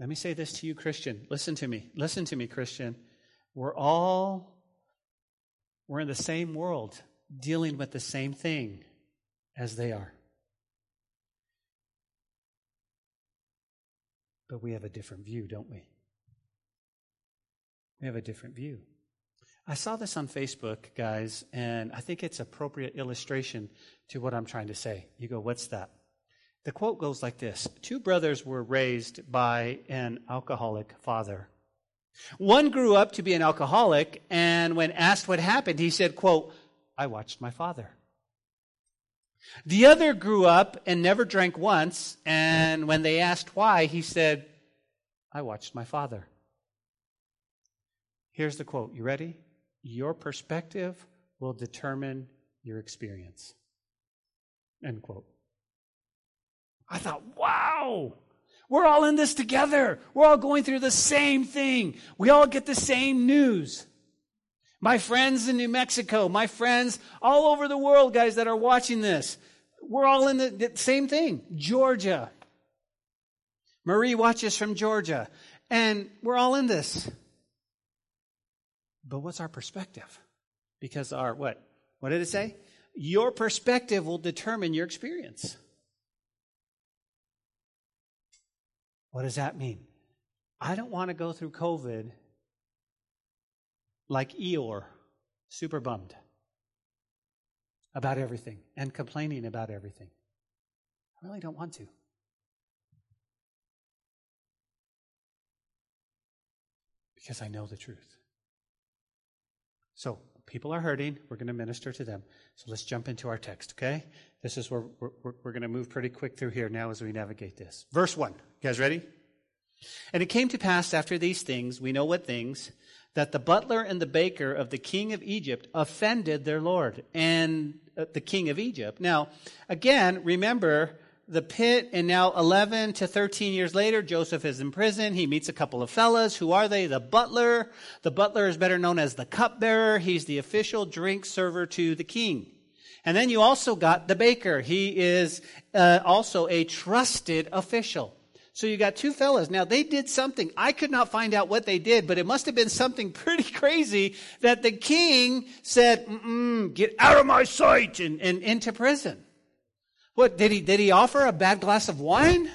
[0.00, 1.24] Let me say this to you, Christian.
[1.30, 1.92] Listen to me.
[1.94, 2.96] Listen to me, Christian.
[3.54, 4.58] We're all,
[5.86, 7.00] we're in the same world,
[7.38, 8.82] dealing with the same thing
[9.56, 10.12] as they are.
[14.52, 15.82] But we have a different view, don't we?
[18.02, 18.80] We have a different view.
[19.66, 23.70] I saw this on Facebook, guys, and I think it's appropriate illustration
[24.10, 25.06] to what I'm trying to say.
[25.16, 25.88] You go, what's that?
[26.66, 31.48] The quote goes like this Two brothers were raised by an alcoholic father.
[32.36, 36.52] One grew up to be an alcoholic, and when asked what happened, he said, quote,
[36.98, 37.88] I watched my father.
[39.66, 44.46] The other grew up and never drank once, and when they asked why, he said,
[45.32, 46.26] I watched my father.
[48.32, 48.94] Here's the quote.
[48.94, 49.36] You ready?
[49.82, 51.06] Your perspective
[51.38, 52.28] will determine
[52.62, 53.54] your experience.
[54.84, 55.26] End quote.
[56.88, 58.14] I thought, wow,
[58.68, 59.98] we're all in this together.
[60.14, 61.96] We're all going through the same thing.
[62.18, 63.86] We all get the same news.
[64.82, 69.00] My friends in New Mexico, my friends all over the world, guys that are watching
[69.00, 69.38] this,
[69.80, 71.40] we're all in the, the same thing.
[71.54, 72.32] Georgia.
[73.84, 75.28] Marie watches from Georgia.
[75.70, 77.08] And we're all in this.
[79.06, 80.18] But what's our perspective?
[80.80, 81.62] Because our, what?
[82.00, 82.56] What did it say?
[82.94, 85.56] Your perspective will determine your experience.
[89.12, 89.84] What does that mean?
[90.60, 92.10] I don't want to go through COVID
[94.08, 94.84] like Eeyore,
[95.48, 96.14] super bummed
[97.94, 100.08] about everything and complaining about everything.
[101.22, 101.86] I really don't want to.
[107.14, 108.16] Because I know the truth.
[109.94, 111.18] So, people are hurting.
[111.28, 112.24] We're going to minister to them.
[112.56, 114.04] So, let's jump into our text, okay?
[114.42, 117.12] This is where we're, we're, going to move pretty quick through here now as we
[117.12, 117.86] navigate this.
[117.92, 118.32] Verse 1.
[118.32, 119.02] You guys ready?
[120.12, 122.72] And it came to pass after these things, we know what things,
[123.14, 127.74] that the butler and the baker of the king of Egypt offended their Lord and
[127.96, 129.00] uh, the king of Egypt.
[129.00, 129.28] Now,
[129.68, 130.98] again, remember
[131.28, 135.14] the pit, and now 11 to 13 years later, Joseph is in prison.
[135.14, 136.36] He meets a couple of fellas.
[136.36, 136.86] Who are they?
[136.86, 137.70] The butler.
[138.02, 139.98] The butler is better known as the cupbearer.
[139.98, 142.46] He's the official drink server to the king.
[143.04, 144.60] And then you also got the baker.
[144.60, 145.42] He is
[145.74, 148.14] uh, also a trusted official.
[148.54, 149.48] So you got two fellas.
[149.50, 150.50] Now they did something.
[150.56, 153.50] I could not find out what they did, but it must have been something pretty
[153.50, 156.06] crazy that the king said,
[156.74, 159.24] get out of my sight and, and into prison.
[160.14, 162.50] What, did he, did he offer a bad glass of wine?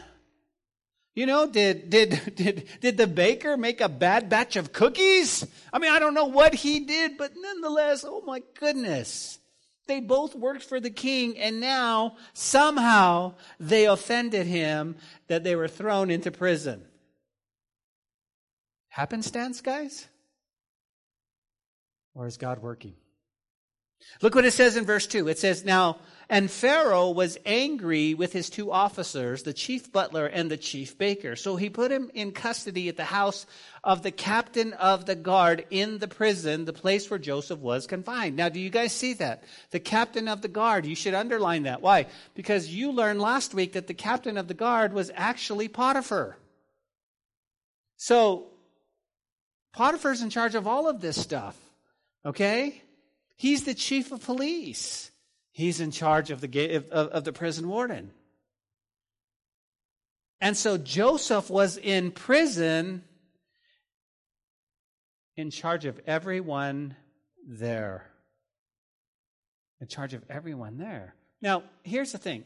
[1.15, 5.47] You know, did, did, did, did the baker make a bad batch of cookies?
[5.73, 9.39] I mean, I don't know what he did, but nonetheless, oh my goodness.
[9.87, 14.97] They both worked for the king, and now somehow they offended him
[15.27, 16.85] that they were thrown into prison.
[18.89, 20.07] Happenstance, guys?
[22.13, 22.95] Or is God working?
[24.21, 25.27] Look what it says in verse 2.
[25.27, 30.51] It says, Now, and Pharaoh was angry with his two officers, the chief butler and
[30.51, 31.37] the chief baker.
[31.37, 33.45] So he put him in custody at the house
[33.81, 38.35] of the captain of the guard in the prison, the place where Joseph was confined.
[38.35, 39.45] Now, do you guys see that?
[39.71, 40.85] The captain of the guard.
[40.85, 41.81] You should underline that.
[41.81, 42.07] Why?
[42.35, 46.37] Because you learned last week that the captain of the guard was actually Potiphar.
[47.95, 48.47] So,
[49.71, 51.55] Potiphar's in charge of all of this stuff.
[52.25, 52.81] Okay?
[53.37, 55.09] He's the chief of police.
[55.57, 58.11] He's in charge of the, of, of the prison warden.
[60.39, 63.03] And so Joseph was in prison
[65.35, 66.95] in charge of everyone
[67.47, 68.05] there.
[69.81, 71.15] In charge of everyone there.
[71.41, 72.43] Now, here's the thing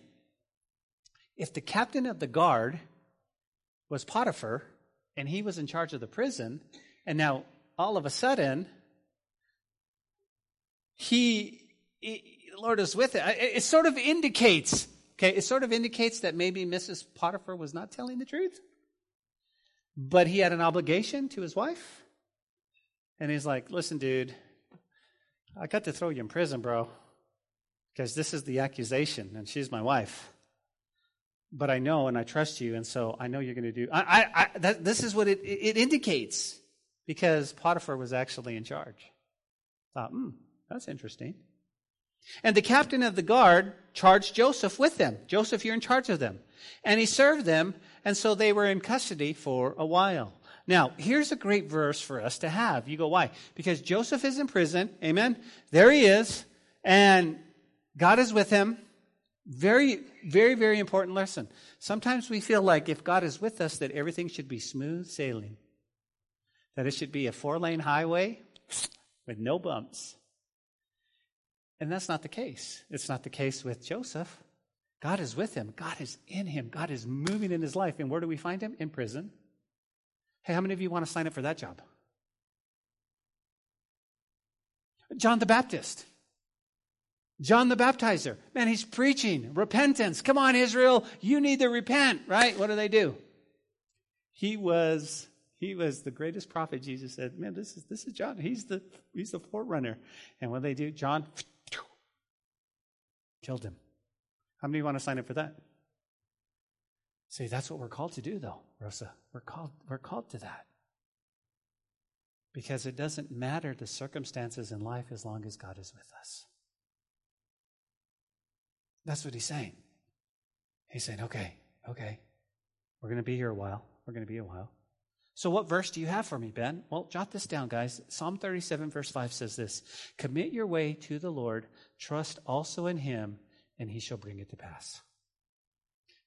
[1.35, 2.79] if the captain of the guard
[3.89, 4.63] was Potiphar
[5.17, 6.61] and he was in charge of the prison,
[7.05, 7.43] and now
[7.77, 8.67] all of a sudden,
[10.95, 11.57] he
[12.57, 13.23] Lord is with it.
[13.39, 17.05] It sort of indicates, okay, it sort of indicates that maybe Mrs.
[17.15, 18.59] Potiphar was not telling the truth,
[19.95, 22.03] but he had an obligation to his wife.
[23.19, 24.33] And he's like, listen, dude,
[25.59, 26.89] I got to throw you in prison, bro,
[27.93, 30.31] because this is the accusation, and she's my wife.
[31.51, 33.87] But I know and I trust you, and so I know you're going to do.
[33.91, 36.57] I, I, I that, this is what it, it indicates,
[37.05, 39.11] because Potiphar was actually in charge.
[39.93, 40.29] Thought, hmm,
[40.69, 41.35] that's interesting.
[42.43, 45.17] And the captain of the guard charged Joseph with them.
[45.27, 46.39] Joseph, you're in charge of them.
[46.83, 50.33] And he served them, and so they were in custody for a while.
[50.67, 52.87] Now, here's a great verse for us to have.
[52.87, 53.31] You go, why?
[53.55, 54.89] Because Joseph is in prison.
[55.03, 55.37] Amen.
[55.71, 56.45] There he is.
[56.83, 57.39] And
[57.97, 58.77] God is with him.
[59.45, 61.47] Very, very, very important lesson.
[61.79, 65.57] Sometimes we feel like if God is with us, that everything should be smooth sailing,
[66.75, 68.39] that it should be a four lane highway
[69.27, 70.15] with no bumps.
[71.81, 72.83] And that's not the case.
[72.91, 74.41] It's not the case with Joseph.
[75.01, 75.73] God is with him.
[75.75, 76.69] God is in him.
[76.69, 77.95] God is moving in his life.
[77.99, 78.75] And where do we find him?
[78.77, 79.31] In prison.
[80.43, 81.81] Hey, how many of you want to sign up for that job?
[85.17, 86.05] John the Baptist.
[87.41, 88.37] John the Baptizer.
[88.53, 90.21] Man, he's preaching repentance.
[90.21, 91.03] Come on, Israel.
[91.19, 92.57] You need to repent, right?
[92.59, 93.15] What do they do?
[94.33, 95.27] He was
[95.59, 96.81] he was the greatest prophet.
[96.81, 98.37] Jesus said, "Man, this is this is John.
[98.37, 98.81] He's the
[99.13, 99.97] he's the forerunner."
[100.39, 100.91] And what do they do?
[100.91, 101.25] John
[103.41, 103.75] Killed him.
[104.61, 105.55] How many want to sign up for that?
[107.29, 109.13] See, that's what we're called to do, though, Rosa.
[109.33, 110.65] We're called, we're called to that.
[112.53, 116.45] Because it doesn't matter the circumstances in life as long as God is with us.
[119.05, 119.77] That's what he's saying.
[120.89, 121.55] He's saying, okay,
[121.89, 122.19] okay,
[123.01, 123.85] we're going to be here a while.
[124.05, 124.69] We're going to be a while.
[125.33, 126.83] So, what verse do you have for me, Ben?
[126.89, 128.01] Well, jot this down, guys.
[128.09, 129.81] Psalm 37, verse 5 says this
[130.17, 131.67] Commit your way to the Lord,
[131.99, 133.37] trust also in him,
[133.79, 135.01] and he shall bring it to pass.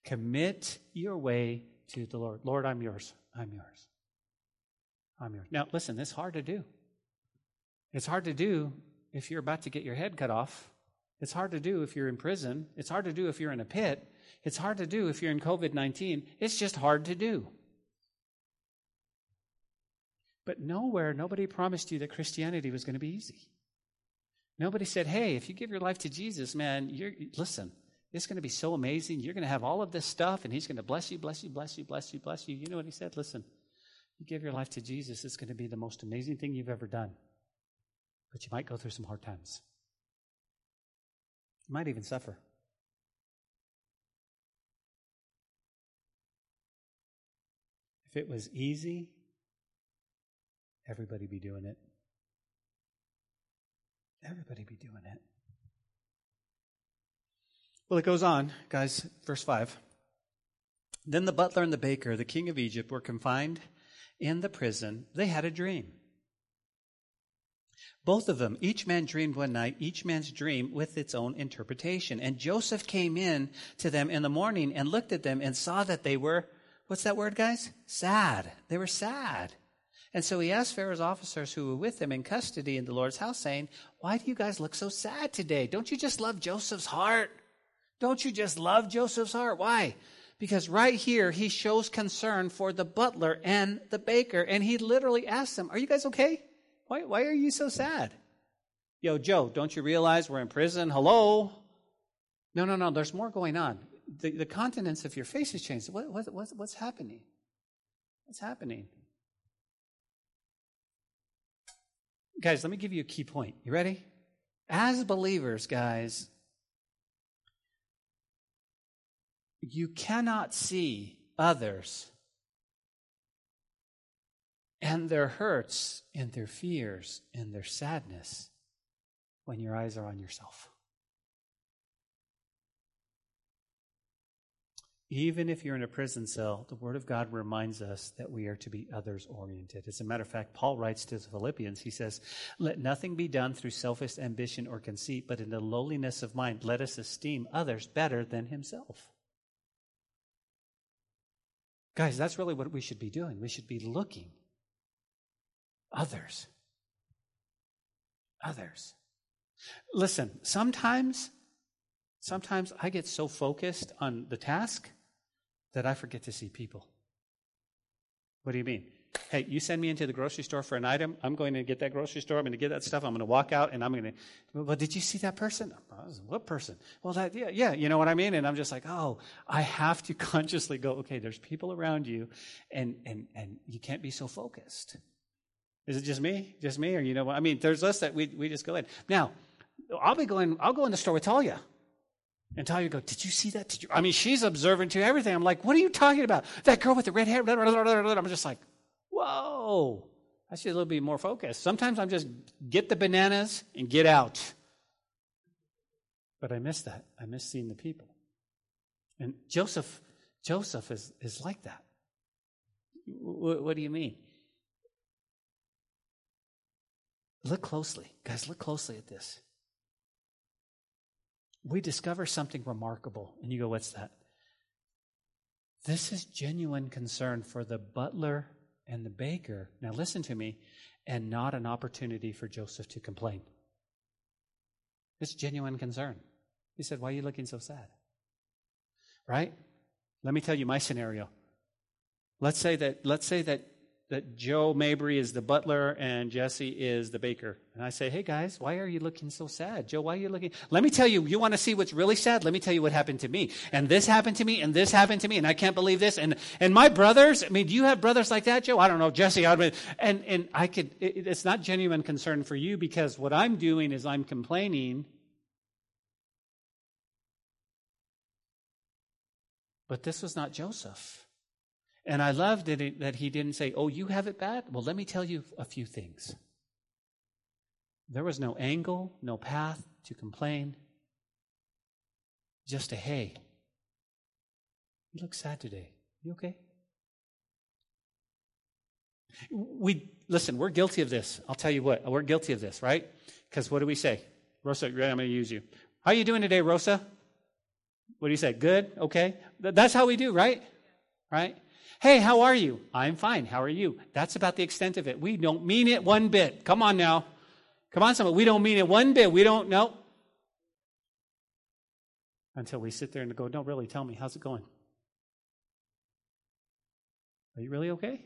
[0.04, 2.40] Commit your way to the Lord.
[2.44, 3.12] Lord, I'm yours.
[3.38, 3.86] I'm yours.
[5.20, 5.48] I'm yours.
[5.50, 6.64] Now, listen, it's hard to do.
[7.92, 8.72] It's hard to do
[9.12, 10.70] if you're about to get your head cut off.
[11.20, 12.66] It's hard to do if you're in prison.
[12.76, 14.06] It's hard to do if you're in a pit.
[14.42, 16.26] It's hard to do if you're in COVID 19.
[16.40, 17.48] It's just hard to do.
[20.46, 23.48] But nowhere, nobody promised you that Christianity was going to be easy.
[24.58, 27.72] Nobody said, hey, if you give your life to Jesus, man, you're, listen,
[28.12, 29.20] it's going to be so amazing.
[29.20, 31.42] You're going to have all of this stuff, and He's going to bless you, bless
[31.42, 32.56] you, bless you, bless you, bless you.
[32.56, 33.16] You know what He said?
[33.16, 33.42] Listen,
[34.18, 36.68] you give your life to Jesus, it's going to be the most amazing thing you've
[36.68, 37.10] ever done.
[38.30, 39.60] But you might go through some hard times.
[41.68, 42.36] You might even suffer.
[48.10, 49.08] If it was easy,
[50.88, 51.76] Everybody be doing it.
[54.24, 55.20] Everybody be doing it.
[57.88, 59.76] Well, it goes on, guys, verse 5.
[61.06, 63.60] Then the butler and the baker, the king of Egypt, were confined
[64.18, 65.06] in the prison.
[65.14, 65.92] They had a dream.
[68.04, 72.20] Both of them, each man dreamed one night, each man's dream with its own interpretation.
[72.20, 75.84] And Joseph came in to them in the morning and looked at them and saw
[75.84, 76.48] that they were,
[76.86, 77.70] what's that word, guys?
[77.86, 78.52] Sad.
[78.68, 79.54] They were sad.
[80.14, 83.16] And so he asked Pharaoh's officers who were with him in custody in the Lord's
[83.16, 85.66] house, saying, Why do you guys look so sad today?
[85.66, 87.30] Don't you just love Joseph's heart?
[87.98, 89.58] Don't you just love Joseph's heart?
[89.58, 89.96] Why?
[90.38, 95.26] Because right here, he shows concern for the butler and the baker, and he literally
[95.26, 96.42] asks them, Are you guys okay?
[96.86, 98.12] Why, why are you so sad?
[99.00, 100.90] Yo, Joe, don't you realize we're in prison?
[100.90, 101.50] Hello?
[102.54, 103.78] No, no, no, there's more going on.
[104.20, 105.92] The, the countenance of your face has changed.
[105.92, 107.20] What, what, what's, what's happening?
[108.26, 108.86] What's happening?
[112.40, 113.54] Guys, let me give you a key point.
[113.64, 114.04] You ready?
[114.68, 116.28] As believers, guys,
[119.60, 122.10] you cannot see others
[124.82, 128.50] and their hurts and their fears and their sadness
[129.44, 130.68] when your eyes are on yourself.
[135.16, 138.48] Even if you're in a prison cell, the Word of God reminds us that we
[138.48, 139.86] are to be others oriented.
[139.86, 142.20] As a matter of fact, Paul writes to the Philippians, he says,
[142.58, 146.64] Let nothing be done through selfish ambition or conceit, but in the lowliness of mind,
[146.64, 149.06] let us esteem others better than himself.
[151.94, 153.38] Guys, that's really what we should be doing.
[153.38, 154.32] We should be looking
[155.92, 156.48] others.
[158.42, 158.94] Others.
[159.92, 161.30] Listen, sometimes,
[162.18, 164.90] sometimes I get so focused on the task
[165.74, 166.86] that I forget to see people.
[168.44, 168.84] What do you mean?
[169.30, 171.16] Hey, you send me into the grocery store for an item.
[171.22, 172.38] I'm going to get that grocery store.
[172.38, 173.04] I'm going to get that stuff.
[173.04, 174.12] I'm going to walk out and I'm going to,
[174.54, 175.72] well, did you see that person?
[176.26, 176.76] What person?
[177.02, 178.34] Well, that, yeah, yeah, you know what I mean?
[178.34, 182.28] And I'm just like, oh, I have to consciously go, okay, there's people around you
[182.70, 184.96] and, and, and you can't be so focused.
[185.86, 186.56] Is it just me?
[186.60, 186.96] Just me?
[186.96, 187.36] Or you know what?
[187.36, 188.86] I mean, there's us that we, we just go in.
[189.08, 189.32] Now,
[190.02, 191.60] I'll be going, I'll go in the store with Talia.
[192.56, 193.68] And Talia go, did you see that?
[193.68, 193.88] Did you?
[193.92, 195.34] I mean, she's observant to everything.
[195.34, 196.44] I'm like, what are you talking about?
[196.64, 197.42] That girl with the red hair.
[197.42, 198.58] Blah, blah, blah, I'm just like,
[199.10, 200.06] whoa.
[200.50, 201.62] I should a little bit more focused.
[201.62, 202.28] Sometimes I'm just
[202.68, 204.54] get the bananas and get out.
[206.40, 207.06] But I miss that.
[207.20, 208.06] I miss seeing the people.
[209.18, 210.00] And Joseph,
[210.44, 211.82] Joseph is, is like that.
[213.06, 214.16] What, what do you mean?
[217.44, 218.12] Look closely.
[218.24, 219.40] Guys, look closely at this.
[221.64, 224.10] We discover something remarkable, and you go, What's that?
[225.86, 228.46] This is genuine concern for the butler
[228.86, 229.70] and the baker.
[229.80, 230.58] Now, listen to me,
[231.06, 233.42] and not an opportunity for Joseph to complain.
[235.20, 236.16] It's genuine concern.
[236.76, 237.86] He said, Why are you looking so sad?
[239.26, 239.52] Right?
[240.22, 241.28] Let me tell you my scenario.
[242.40, 243.66] Let's say that, let's say that
[244.14, 247.58] that Joe Mabry is the butler and Jesse is the baker.
[247.74, 249.88] And I say, hey guys, why are you looking so sad?
[249.88, 250.52] Joe, why are you looking?
[250.70, 252.44] Let me tell you, you want to see what's really sad?
[252.44, 253.50] Let me tell you what happened to me.
[253.72, 256.16] And this happened to me and this happened to me and I can't believe this.
[256.16, 258.78] And, and my brothers, I mean, do you have brothers like that, Joe?
[258.78, 259.46] I don't know, Jesse.
[259.46, 263.32] I would, and, and I could, it, it's not genuine concern for you because what
[263.32, 265.06] I'm doing is I'm complaining.
[269.88, 271.23] But this was not Joseph.
[272.06, 274.64] And I loved it that he didn't say, Oh, you have it bad?
[274.70, 276.34] Well, let me tell you a few things.
[278.08, 280.76] There was no angle, no path to complain,
[282.66, 283.34] just a hey.
[285.12, 285.90] You look sad today.
[286.22, 286.56] You okay?
[289.50, 291.40] We listen, we're guilty of this.
[291.48, 293.08] I'll tell you what, we're guilty of this, right?
[293.48, 294.20] Because what do we say?
[294.62, 295.62] Rosa, I'm going to use you.
[296.04, 297.00] How are you doing today, Rosa?
[298.18, 298.52] What do you say?
[298.52, 298.92] Good?
[298.98, 299.34] Okay?
[299.60, 300.62] That's how we do, right?
[301.30, 301.56] Right?
[302.00, 302.80] Hey, how are you?
[302.92, 303.46] I'm fine.
[303.46, 303.98] How are you?
[304.12, 305.20] That's about the extent of it.
[305.20, 306.64] We don't mean it one bit.
[306.64, 307.24] Come on now.
[307.92, 308.34] Come on, someone.
[308.34, 309.30] We don't mean it one bit.
[309.30, 309.96] We don't know.
[312.56, 314.62] Until we sit there and go, no, really, tell me, how's it going?
[317.56, 318.20] Are you really okay?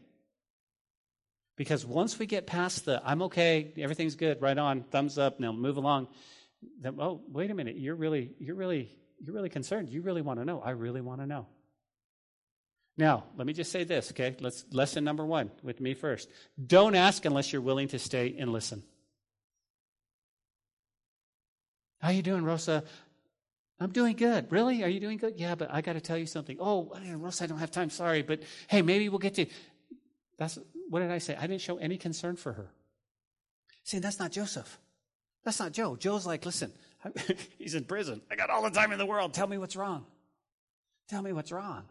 [1.57, 5.53] Because once we get past the, I'm okay, everything's good, right on, thumbs up, now
[5.53, 6.09] move along.
[6.81, 8.91] Then, oh, wait a minute, you're really, you're really,
[9.21, 9.89] you're really concerned.
[9.89, 10.61] You really want to know.
[10.61, 11.47] I really want to know.
[12.99, 14.35] Now, let me just say this, okay?
[14.41, 16.29] Let's lesson number 1 with me first.
[16.67, 18.83] Don't ask unless you're willing to stay and listen.
[22.01, 22.83] How you doing, Rosa?
[23.79, 24.51] I'm doing good.
[24.51, 24.83] Really?
[24.83, 25.35] Are you doing good?
[25.37, 26.57] Yeah, but I got to tell you something.
[26.59, 27.91] Oh, Rosa, I don't have time.
[27.91, 29.47] Sorry, but hey, maybe we'll get to.
[30.37, 30.59] That's
[30.91, 31.37] what did I say?
[31.37, 32.71] I didn't show any concern for her.
[33.85, 34.77] See, that's not Joseph.
[35.45, 35.95] That's not Joe.
[35.95, 36.73] Joe's like, listen,
[37.59, 38.23] he's in prison.
[38.29, 39.35] I got all the time in the world.
[39.35, 40.05] Tell me what's wrong.
[41.09, 41.85] Tell me what's wrong.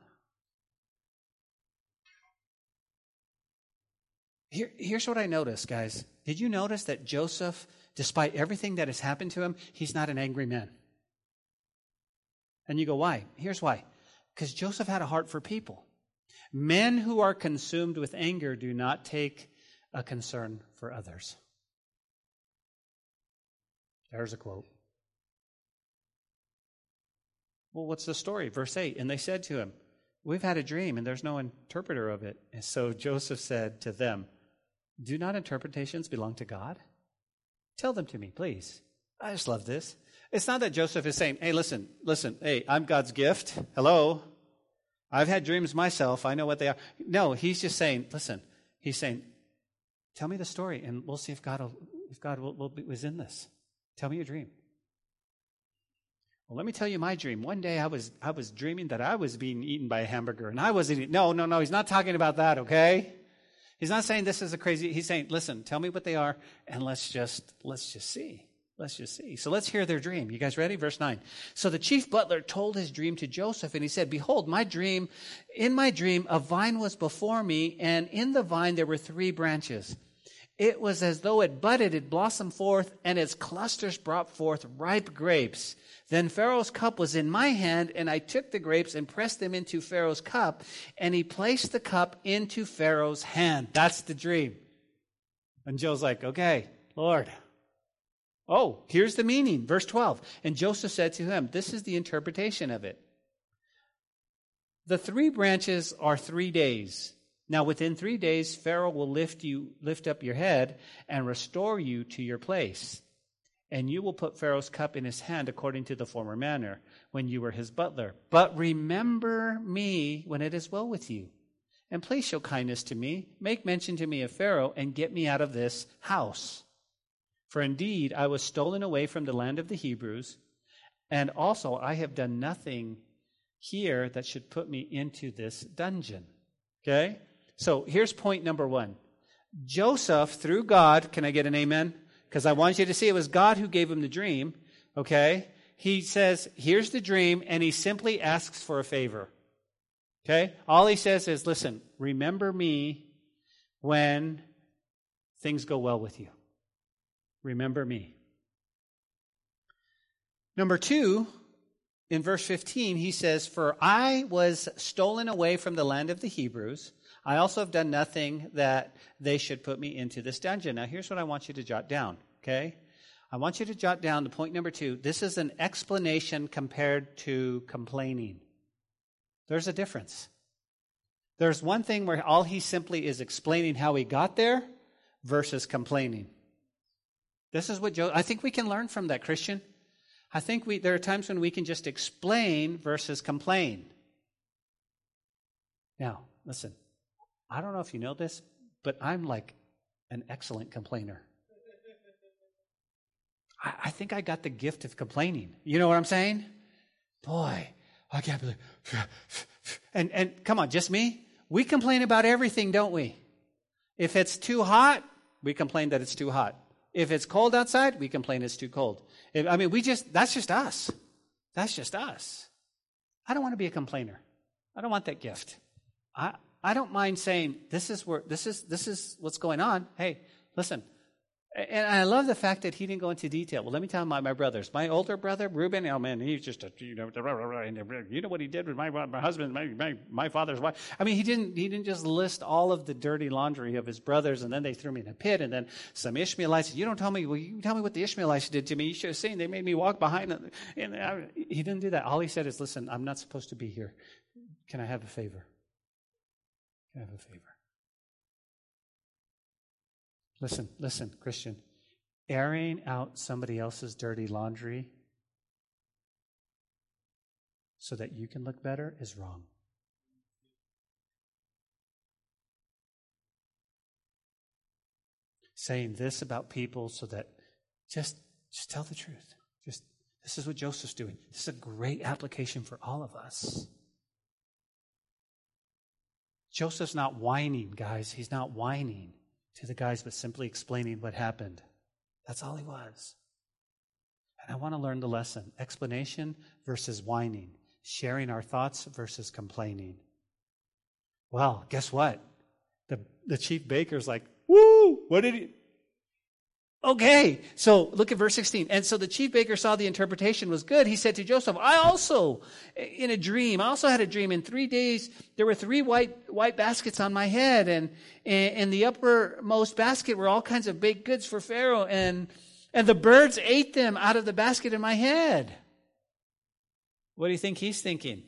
[4.49, 6.05] Here, here's what I noticed, guys.
[6.25, 10.17] Did you notice that Joseph, despite everything that has happened to him, he's not an
[10.17, 10.69] angry man?
[12.67, 13.25] And you go, why?
[13.35, 13.83] Here's why.
[14.33, 15.85] Because Joseph had a heart for people.
[16.53, 19.49] Men who are consumed with anger do not take
[19.93, 21.35] a concern for others.
[24.11, 24.65] There's a quote.
[27.73, 28.49] Well, what's the story?
[28.49, 29.73] Verse 8 And they said to him,
[30.23, 32.37] We've had a dream, and there's no interpreter of it.
[32.51, 34.25] And so Joseph said to them,
[35.01, 36.77] do not interpretations belong to God?
[37.77, 38.81] Tell them to me, please.
[39.21, 39.95] I just love this.
[40.31, 43.57] It's not that Joseph is saying, hey, listen, listen, hey, I'm God's gift.
[43.75, 44.21] Hello.
[45.11, 46.25] I've had dreams myself.
[46.25, 46.75] I know what they are.
[46.99, 48.41] No, he's just saying, listen,
[48.79, 49.23] he's saying,
[50.15, 51.77] tell me the story and we'll see if God, will,
[52.11, 53.47] if God will, will, was in this.
[53.95, 54.47] Tell me your dream.
[56.47, 57.41] Well, let me tell you my dream.
[57.41, 60.49] One day I was, I was dreaming that I was being eaten by a hamburger
[60.49, 61.11] and I was eating.
[61.11, 61.59] No, no, no.
[61.59, 63.13] He's not talking about that, okay?
[63.79, 64.91] He's not saying this is a crazy.
[64.91, 66.35] He's saying, listen, tell me what they are
[66.67, 68.43] and let's just, let's just see.
[68.79, 69.35] Let's just see.
[69.35, 70.29] So let's hear their dream.
[70.29, 70.75] You guys ready?
[70.75, 71.19] Verse 9.
[71.55, 75.09] So the chief butler told his dream to Joseph, and he said, Behold, my dream,
[75.55, 79.31] in my dream, a vine was before me, and in the vine there were three
[79.31, 79.95] branches.
[80.57, 85.13] It was as though it budded, it blossomed forth, and its clusters brought forth ripe
[85.13, 85.75] grapes.
[86.09, 89.53] Then Pharaoh's cup was in my hand, and I took the grapes and pressed them
[89.53, 90.63] into Pharaoh's cup,
[90.97, 93.67] and he placed the cup into Pharaoh's hand.
[93.73, 94.55] That's the dream.
[95.65, 97.31] And Joe's like, Okay, Lord.
[98.49, 99.67] Oh, here's the meaning.
[99.67, 100.21] Verse 12.
[100.43, 102.99] And Joseph said to him, This is the interpretation of it.
[104.87, 107.13] The three branches are three days.
[107.49, 112.03] Now, within three days, Pharaoh will lift you, lift up your head and restore you
[112.05, 113.01] to your place.
[113.71, 116.79] And you will put Pharaoh's cup in his hand according to the former manner
[117.11, 118.15] when you were his butler.
[118.29, 121.29] But remember me when it is well with you.
[121.89, 123.27] And please show kindness to me.
[123.39, 126.63] Make mention to me of Pharaoh and get me out of this house.
[127.49, 130.37] For indeed, I was stolen away from the land of the Hebrews.
[131.09, 132.97] And also, I have done nothing
[133.59, 136.25] here that should put me into this dungeon.
[136.83, 137.19] Okay?
[137.57, 138.95] So here's point number one
[139.65, 141.93] Joseph, through God, can I get an amen?
[142.29, 144.53] Because I want you to see it was God who gave him the dream.
[144.95, 145.47] Okay?
[145.75, 149.29] He says, Here's the dream, and he simply asks for a favor.
[150.25, 150.53] Okay?
[150.67, 153.05] All he says is, Listen, remember me
[153.81, 154.41] when
[155.41, 156.27] things go well with you.
[157.43, 158.15] Remember me.
[160.57, 161.27] Number two,
[162.09, 166.27] in verse 15, he says, For I was stolen away from the land of the
[166.27, 166.91] Hebrews
[167.27, 170.77] I also have done nothing that they should put me into this dungeon.
[170.77, 172.75] Now, here's what I want you to jot down, okay?
[173.29, 174.95] I want you to jot down the point number two.
[174.95, 178.39] This is an explanation compared to complaining.
[179.49, 180.29] There's a difference.
[181.37, 184.63] There's one thing where all he simply is explaining how he got there
[185.25, 186.27] versus complaining.
[187.51, 189.61] This is what Joe, I think we can learn from that, Christian.
[190.33, 193.87] I think we, there are times when we can just explain versus complain.
[195.99, 196.73] Now, listen.
[197.49, 198.41] I don't know if you know this,
[198.83, 199.53] but I'm like
[200.11, 201.21] an excellent complainer.
[203.63, 205.55] I, I think I got the gift of complaining.
[205.63, 206.45] You know what I'm saying?
[207.23, 207.67] Boy,
[208.11, 208.57] I can't believe.
[209.93, 211.25] And and come on, just me?
[211.49, 213.17] We complain about everything, don't we?
[213.97, 215.03] If it's too hot,
[215.41, 216.55] we complain that it's too hot.
[216.93, 219.01] If it's cold outside, we complain it's too cold.
[219.33, 220.91] If, I mean, we just, that's just us.
[221.55, 222.47] That's just us.
[223.27, 224.19] I don't want to be a complainer.
[224.75, 225.57] I don't want that gift.
[226.15, 226.33] I,
[226.63, 229.87] I don't mind saying this is where this is this is what's going on.
[229.97, 230.19] Hey,
[230.55, 230.83] listen.
[231.57, 233.63] And I love the fact that he didn't go into detail.
[233.63, 234.71] Well, let me tell my, my brothers.
[234.75, 238.47] My older brother, Reuben, oh man, he's just a, you know, you know what he
[238.47, 240.95] did with my, my husband, my, my, my father's wife.
[240.99, 243.99] I mean, he didn't, he didn't just list all of the dirty laundry of his
[243.99, 246.97] brothers and then they threw me in a pit and then some Ishmaelites, you don't
[246.99, 248.89] tell me, well, you tell me what the Ishmaelites did to me.
[248.89, 250.51] You should have seen, they made me walk behind them.
[250.75, 252.03] And I, he didn't do that.
[252.03, 253.95] All he said is, listen, I'm not supposed to be here.
[254.67, 255.47] Can I have a favor?
[256.95, 257.57] I have a favor.
[260.41, 261.57] Listen, listen, Christian.
[262.29, 264.89] Airing out somebody else's dirty laundry
[267.77, 269.43] so that you can look better is wrong.
[275.55, 277.29] Saying this about people so that
[277.89, 278.19] just
[278.51, 279.35] just tell the truth.
[279.65, 279.83] Just
[280.23, 281.17] this is what Joseph's doing.
[281.31, 283.67] This is a great application for all of us.
[286.57, 288.11] Joseph's not whining, guys.
[288.11, 289.13] He's not whining
[289.57, 291.61] to the guys, but simply explaining what happened.
[292.25, 293.13] That's all he was.
[294.41, 296.35] And I want to learn the lesson explanation
[296.65, 297.51] versus whining,
[297.83, 299.97] sharing our thoughts versus complaining.
[301.29, 302.23] Well, guess what?
[302.89, 305.49] The, the chief baker's like, woo, what did he?
[306.83, 308.67] Okay, so look at verse 16.
[308.69, 310.85] And so the chief baker saw the interpretation was good.
[310.85, 312.41] He said to Joseph, I also,
[312.75, 314.31] in a dream, I also had a dream.
[314.31, 317.67] In three days, there were three white, white baskets on my head.
[317.67, 317.89] And
[318.25, 321.85] in the uppermost basket were all kinds of baked goods for Pharaoh.
[321.85, 322.27] And,
[322.73, 325.51] and the birds ate them out of the basket in my head.
[327.15, 328.21] What do you think he's thinking?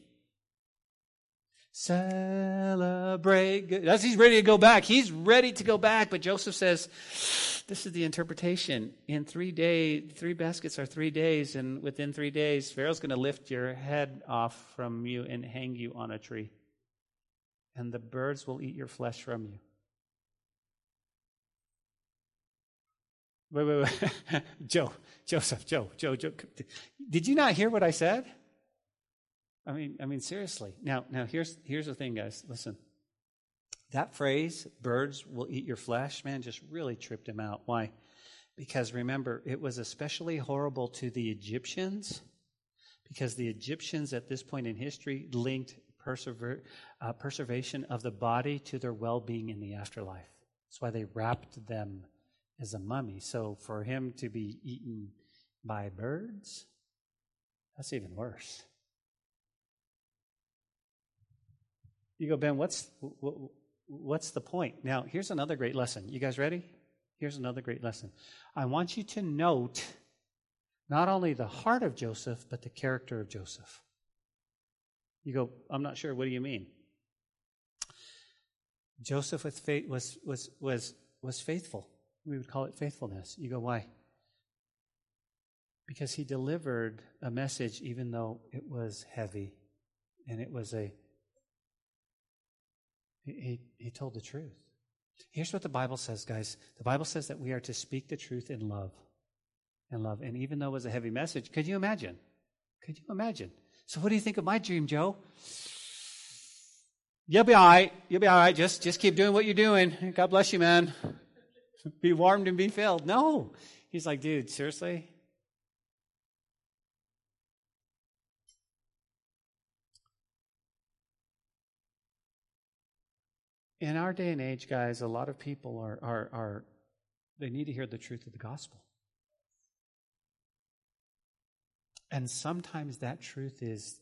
[1.71, 3.67] Celebrate.
[3.85, 4.83] That's he's ready to go back.
[4.83, 6.09] He's ready to go back.
[6.09, 6.89] But Joseph says,
[7.67, 8.93] this is the interpretation.
[9.07, 13.15] In three days, three baskets are three days, and within three days, Pharaoh's going to
[13.15, 16.49] lift your head off from you and hang you on a tree.
[17.75, 19.59] And the birds will eat your flesh from you.
[23.51, 23.87] Wait, wait,
[24.31, 24.43] wait.
[24.65, 24.91] Joe,
[25.25, 26.31] Joseph, Joe, Joe, Joe.
[27.09, 28.25] Did you not hear what I said?
[29.65, 30.73] I mean, I mean, seriously.
[30.81, 32.43] Now, now here's here's the thing, guys.
[32.47, 32.77] Listen.
[33.91, 37.61] That phrase, birds will eat your flesh, man, just really tripped him out.
[37.65, 37.91] Why?
[38.55, 42.21] Because remember, it was especially horrible to the Egyptians
[43.07, 46.63] because the Egyptians at this point in history linked persever-
[47.01, 50.29] uh, preservation of the body to their well being in the afterlife.
[50.67, 52.05] That's why they wrapped them
[52.59, 53.19] as a mummy.
[53.19, 55.09] So for him to be eaten
[55.63, 56.65] by birds,
[57.75, 58.63] that's even worse.
[62.19, 62.89] You go, Ben, what's,
[63.87, 64.83] what's the point?
[64.83, 66.07] Now, here's another great lesson.
[66.09, 66.65] You guys ready?
[67.17, 68.11] Here's another great lesson.
[68.55, 69.85] I want you to note
[70.89, 73.81] not only the heart of Joseph, but the character of Joseph.
[75.23, 76.13] You go, I'm not sure.
[76.13, 76.67] What do you mean?
[79.01, 81.87] Joseph was, was, was, was, was faithful.
[82.25, 83.35] We would call it faithfulness.
[83.37, 83.87] You go, why?
[85.87, 89.53] Because he delivered a message even though it was heavy
[90.27, 90.93] and it was a.
[93.37, 94.55] He, he told the truth.
[95.31, 96.57] Here's what the Bible says, guys.
[96.77, 98.91] The Bible says that we are to speak the truth in love.
[99.91, 100.21] And love.
[100.21, 102.17] And even though it was a heavy message, could you imagine?
[102.85, 103.51] Could you imagine?
[103.87, 105.15] So what do you think of my dream, Joe?
[107.27, 107.91] You'll be all right.
[108.07, 108.55] You'll be all right.
[108.55, 110.13] Just, just keep doing what you're doing.
[110.15, 110.93] God bless you, man.
[112.01, 113.05] be warmed and be filled.
[113.05, 113.51] No.
[113.91, 115.07] He's like, dude, seriously?
[123.79, 126.65] In our day and age, guys, a lot of people are, are, are
[127.39, 128.81] they need to hear the truth of the gospel.
[132.11, 133.99] And sometimes that truth is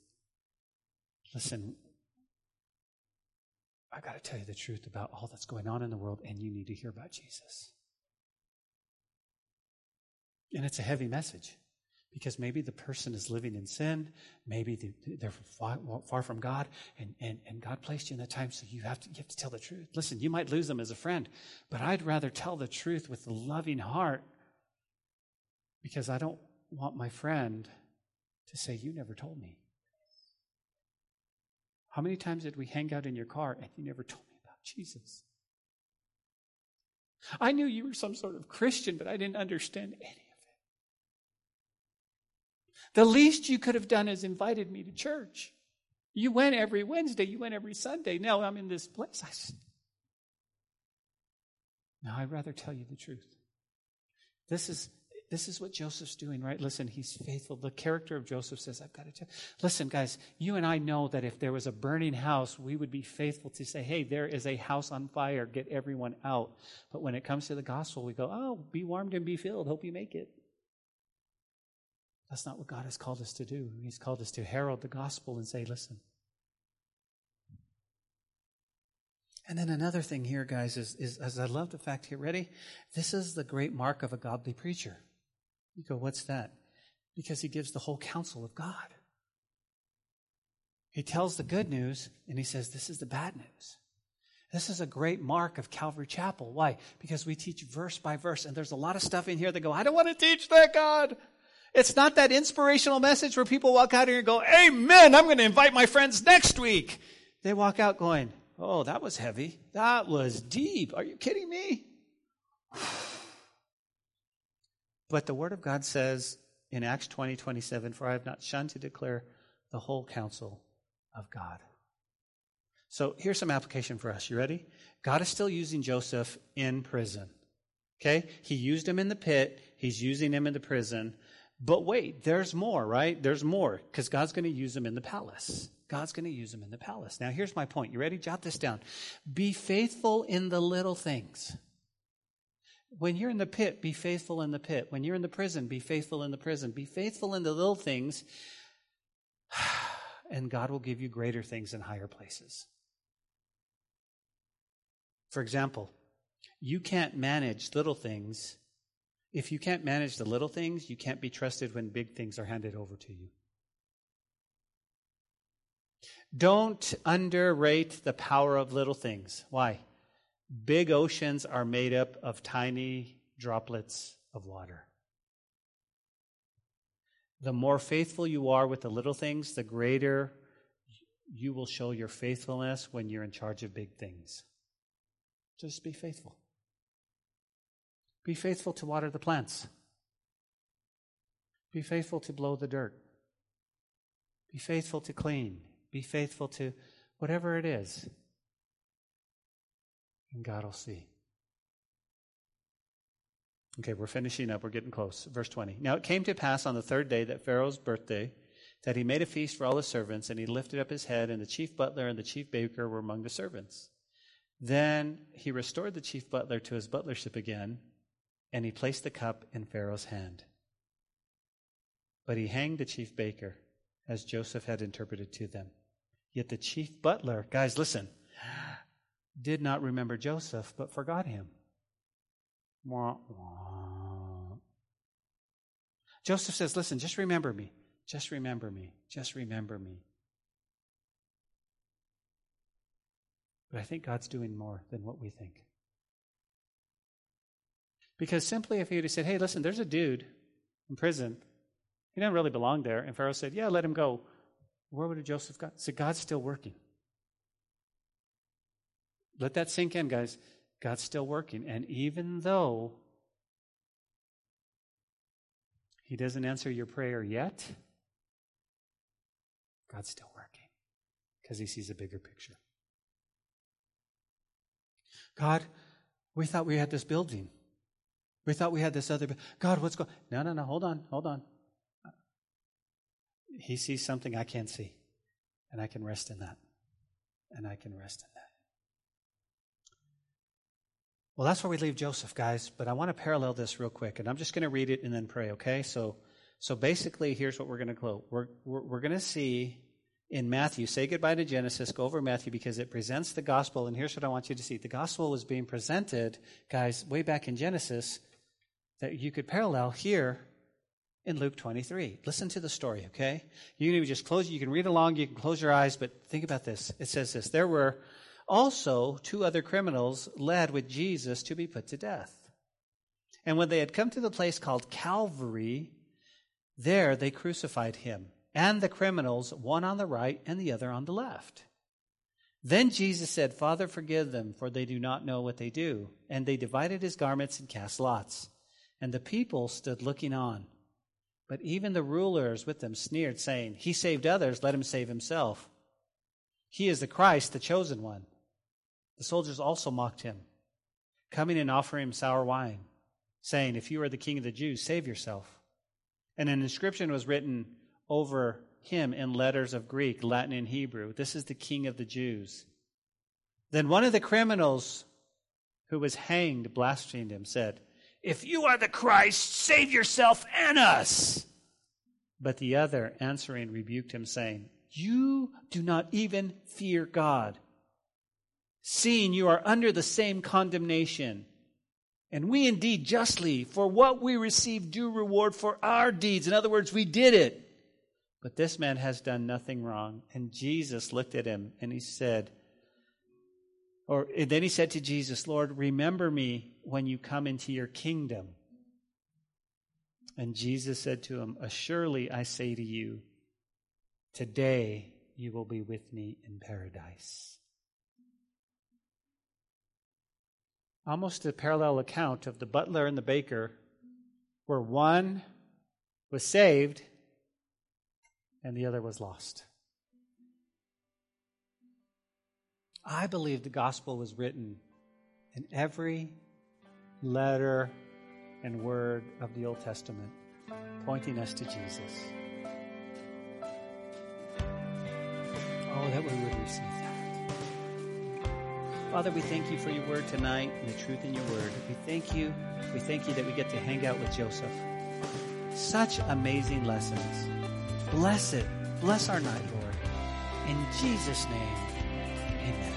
[1.33, 1.75] listen,
[3.91, 6.21] I've got to tell you the truth about all that's going on in the world,
[6.25, 7.71] and you need to hear about Jesus.
[10.53, 11.57] And it's a heavy message
[12.17, 14.09] because maybe the person is living in sin,
[14.47, 15.31] maybe they're
[16.09, 18.99] far, from God, and, and, and God placed you in that time, so you have,
[19.01, 19.85] to, you have to tell the truth.
[19.95, 21.29] Listen, you might lose them as a friend,
[21.69, 24.23] but I'd rather tell the truth with a loving heart
[25.83, 26.39] because I don't
[26.71, 27.69] want my friend
[28.49, 29.59] to say, You never told me.
[31.89, 34.37] How many times did we hang out in your car and you never told me
[34.43, 35.21] about Jesus?
[37.39, 40.26] I knew you were some sort of Christian, but I didn't understand any it.
[42.93, 45.53] The least you could have done is invited me to church.
[46.13, 48.17] You went every Wednesday, you went every Sunday.
[48.17, 49.23] Now I'm in this place.
[49.23, 49.55] I said,
[52.03, 53.25] now I'd rather tell you the truth.
[54.49, 54.89] This is
[55.29, 56.59] this is what Joseph's doing, right?
[56.59, 57.57] Listen, he's faithful.
[57.57, 59.27] The character of Joseph says, I've got to tell.
[59.61, 62.91] Listen, guys, you and I know that if there was a burning house, we would
[62.91, 66.51] be faithful to say, hey, there is a house on fire, get everyone out.
[66.93, 69.67] But when it comes to the gospel, we go, oh, be warmed and be filled.
[69.67, 70.29] Hope you make it.
[72.29, 73.69] That's not what God has called us to do.
[73.81, 75.99] He's called us to herald the gospel and say, listen.
[79.47, 82.49] And then another thing here, guys, is, is as I love the fact here, ready?
[82.95, 84.97] This is the great mark of a godly preacher.
[85.75, 86.53] You go, what's that?
[87.15, 88.93] Because he gives the whole counsel of God.
[90.91, 93.77] He tells the good news and he says, This is the bad news.
[94.51, 96.51] This is a great mark of Calvary Chapel.
[96.51, 96.77] Why?
[96.99, 99.59] Because we teach verse by verse, and there's a lot of stuff in here that
[99.59, 101.15] go, I don't want to teach that, God.
[101.77, 105.37] It's not that inspirational message where people walk out here and go, Amen, I'm going
[105.37, 106.99] to invite my friends next week.
[107.43, 109.59] They walk out going, Oh, that was heavy.
[109.73, 110.93] That was deep.
[110.97, 111.85] Are you kidding me?
[115.09, 116.37] But the Word of God says
[116.69, 119.23] in Acts 20 27, For I have not shunned to declare
[119.71, 120.61] the whole counsel
[121.15, 121.59] of God.
[122.89, 124.29] So here's some application for us.
[124.29, 124.65] You ready?
[125.03, 127.29] God is still using Joseph in prison.
[128.01, 128.27] Okay?
[128.41, 131.15] He used him in the pit, he's using him in the prison.
[131.59, 133.21] But wait, there's more, right?
[133.21, 135.69] There's more because God's going to use them in the palace.
[135.89, 137.19] God's going to use them in the palace.
[137.19, 137.93] Now, here's my point.
[137.93, 138.17] You ready?
[138.17, 138.81] Jot this down.
[139.31, 141.55] Be faithful in the little things.
[142.99, 144.87] When you're in the pit, be faithful in the pit.
[144.89, 146.71] When you're in the prison, be faithful in the prison.
[146.71, 148.23] Be faithful in the little things,
[150.31, 152.65] and God will give you greater things in higher places.
[155.29, 155.91] For example,
[156.59, 158.57] you can't manage little things.
[159.37, 162.45] If you can't manage the little things, you can't be trusted when big things are
[162.45, 163.27] handed over to you.
[166.35, 169.45] Don't underrate the power of little things.
[169.51, 169.81] Why?
[170.65, 174.87] Big oceans are made up of tiny droplets of water.
[177.41, 180.33] The more faithful you are with the little things, the greater
[181.31, 184.45] you will show your faithfulness when you're in charge of big things.
[185.59, 186.35] Just be faithful.
[188.27, 189.67] Be faithful to water the plants.
[191.71, 192.93] Be faithful to blow the dirt.
[194.51, 195.61] Be faithful to clean.
[195.93, 196.73] Be faithful to
[197.19, 198.09] whatever it is.
[200.33, 201.07] And God will see.
[203.79, 204.61] Okay, we're finishing up.
[204.61, 205.23] We're getting close.
[205.31, 205.77] Verse 20.
[205.79, 208.33] Now it came to pass on the third day that Pharaoh's birthday
[208.83, 211.29] that he made a feast for all his servants, and he lifted up his head,
[211.29, 213.89] and the chief butler and the chief baker were among the servants.
[214.59, 217.79] Then he restored the chief butler to his butlership again,
[218.53, 220.43] and he placed the cup in Pharaoh's hand.
[222.25, 223.55] But he hanged the chief baker,
[224.07, 225.67] as Joseph had interpreted to them.
[226.33, 228.07] Yet the chief butler, guys, listen,
[229.41, 231.49] did not remember Joseph, but forgot him.
[232.85, 234.57] Wah, wah.
[236.23, 237.73] Joseph says, Listen, just remember me.
[238.05, 238.93] Just remember me.
[239.09, 240.03] Just remember me.
[243.71, 245.61] But I think God's doing more than what we think.
[248.17, 250.25] Because simply if he would have said, Hey, listen, there's a dude
[250.89, 251.37] in prison.
[252.13, 252.99] He doesn't really belong there.
[252.99, 254.21] And Pharaoh said, Yeah, let him go.
[254.89, 255.79] Where would Joseph got?
[255.79, 256.73] So God's still working.
[259.39, 260.37] Let that sink in, guys.
[260.81, 261.67] God's still working.
[261.67, 262.93] And even though
[266.03, 267.65] He doesn't answer your prayer yet,
[269.91, 270.67] God's still working
[271.41, 272.57] because He sees a bigger picture.
[275.37, 275.63] God,
[276.33, 277.49] we thought we had this building.
[278.47, 279.27] We thought we had this other.
[279.59, 280.09] God, what's going?
[280.31, 280.63] No, no, no.
[280.63, 281.41] Hold on, hold on.
[283.59, 284.93] He sees something I can't see,
[285.69, 286.55] and I can rest in that.
[287.51, 288.49] And I can rest in that.
[291.35, 292.71] Well, that's where we leave Joseph, guys.
[292.75, 295.03] But I want to parallel this real quick, and I'm just going to read it
[295.03, 295.51] and then pray.
[295.51, 295.83] Okay?
[295.83, 296.15] So,
[296.59, 298.27] so basically, here's what we're going to quote.
[298.29, 299.77] We're we're, we're going to see
[300.29, 300.87] in Matthew.
[300.87, 301.91] Say goodbye to Genesis.
[301.91, 303.87] Go over Matthew because it presents the gospel.
[303.87, 306.37] And here's what I want you to see: the gospel was being presented,
[306.71, 308.19] guys, way back in Genesis,
[309.01, 310.39] that you could parallel here
[311.25, 312.19] in Luke 23.
[312.25, 313.43] Listen to the story, okay?
[313.77, 314.49] You can just close.
[314.49, 315.17] You can read along.
[315.17, 316.91] You can close your eyes, but think about this.
[316.99, 317.99] It says this: there were
[318.47, 322.33] also two other criminals led with Jesus to be put to death.
[323.45, 325.91] And when they had come to the place called Calvary,
[326.77, 331.05] there they crucified him and the criminals, one on the right and the other on
[331.05, 331.63] the left.
[332.63, 336.09] Then Jesus said, Father, forgive them, for they do not know what they do.
[336.29, 338.49] And they divided his garments and cast lots.
[338.99, 340.65] And the people stood looking on.
[341.47, 345.69] But even the rulers with them sneered, saying, He saved others, let him save himself.
[346.69, 348.25] He is the Christ, the chosen one.
[349.17, 350.37] The soldiers also mocked him,
[351.31, 352.79] coming and offering him sour wine,
[353.41, 355.49] saying, If you are the king of the Jews, save yourself.
[356.37, 357.65] And an inscription was written
[358.09, 362.05] over him in letters of Greek, Latin, and Hebrew This is the king of the
[362.05, 362.65] Jews.
[363.71, 365.03] Then one of the criminals
[365.89, 367.79] who was hanged blasphemed him, said,
[368.23, 371.45] If you are the Christ, save yourself and us.
[372.39, 377.57] But the other, answering, rebuked him, saying, You do not even fear God
[378.89, 381.45] seeing you are under the same condemnation.
[382.31, 386.47] And we indeed justly, for what we receive due reward for our deeds.
[386.47, 387.69] In other words, we did it.
[388.41, 390.21] But this man has done nothing wrong.
[390.33, 392.49] And Jesus looked at him and he said,
[394.07, 397.87] or eh, then he said to Jesus, Lord, remember me when you come into your
[397.87, 398.49] kingdom.
[400.37, 403.21] And Jesus said to him, Assuredly I say to you,
[404.33, 407.57] today you will be with me in paradise.
[411.07, 413.71] almost a parallel account of the butler and the baker,
[414.65, 415.41] where one
[416.29, 417.01] was saved
[418.63, 419.63] and the other was lost.
[423.09, 424.75] I believe the gospel was written
[425.55, 426.29] in every
[427.23, 427.89] letter
[428.63, 430.29] and word of the Old Testament,
[431.05, 432.11] pointing us to Jesus.
[435.89, 437.13] Oh, that we would receive that.
[439.11, 441.71] Father, we thank you for your word tonight and the truth in your word.
[441.87, 442.53] We thank you.
[442.93, 444.69] We thank you that we get to hang out with Joseph.
[445.73, 447.49] Such amazing lessons.
[448.11, 448.67] Bless it.
[448.99, 449.95] Bless our night, Lord.
[450.67, 451.77] In Jesus' name,
[452.63, 452.96] amen.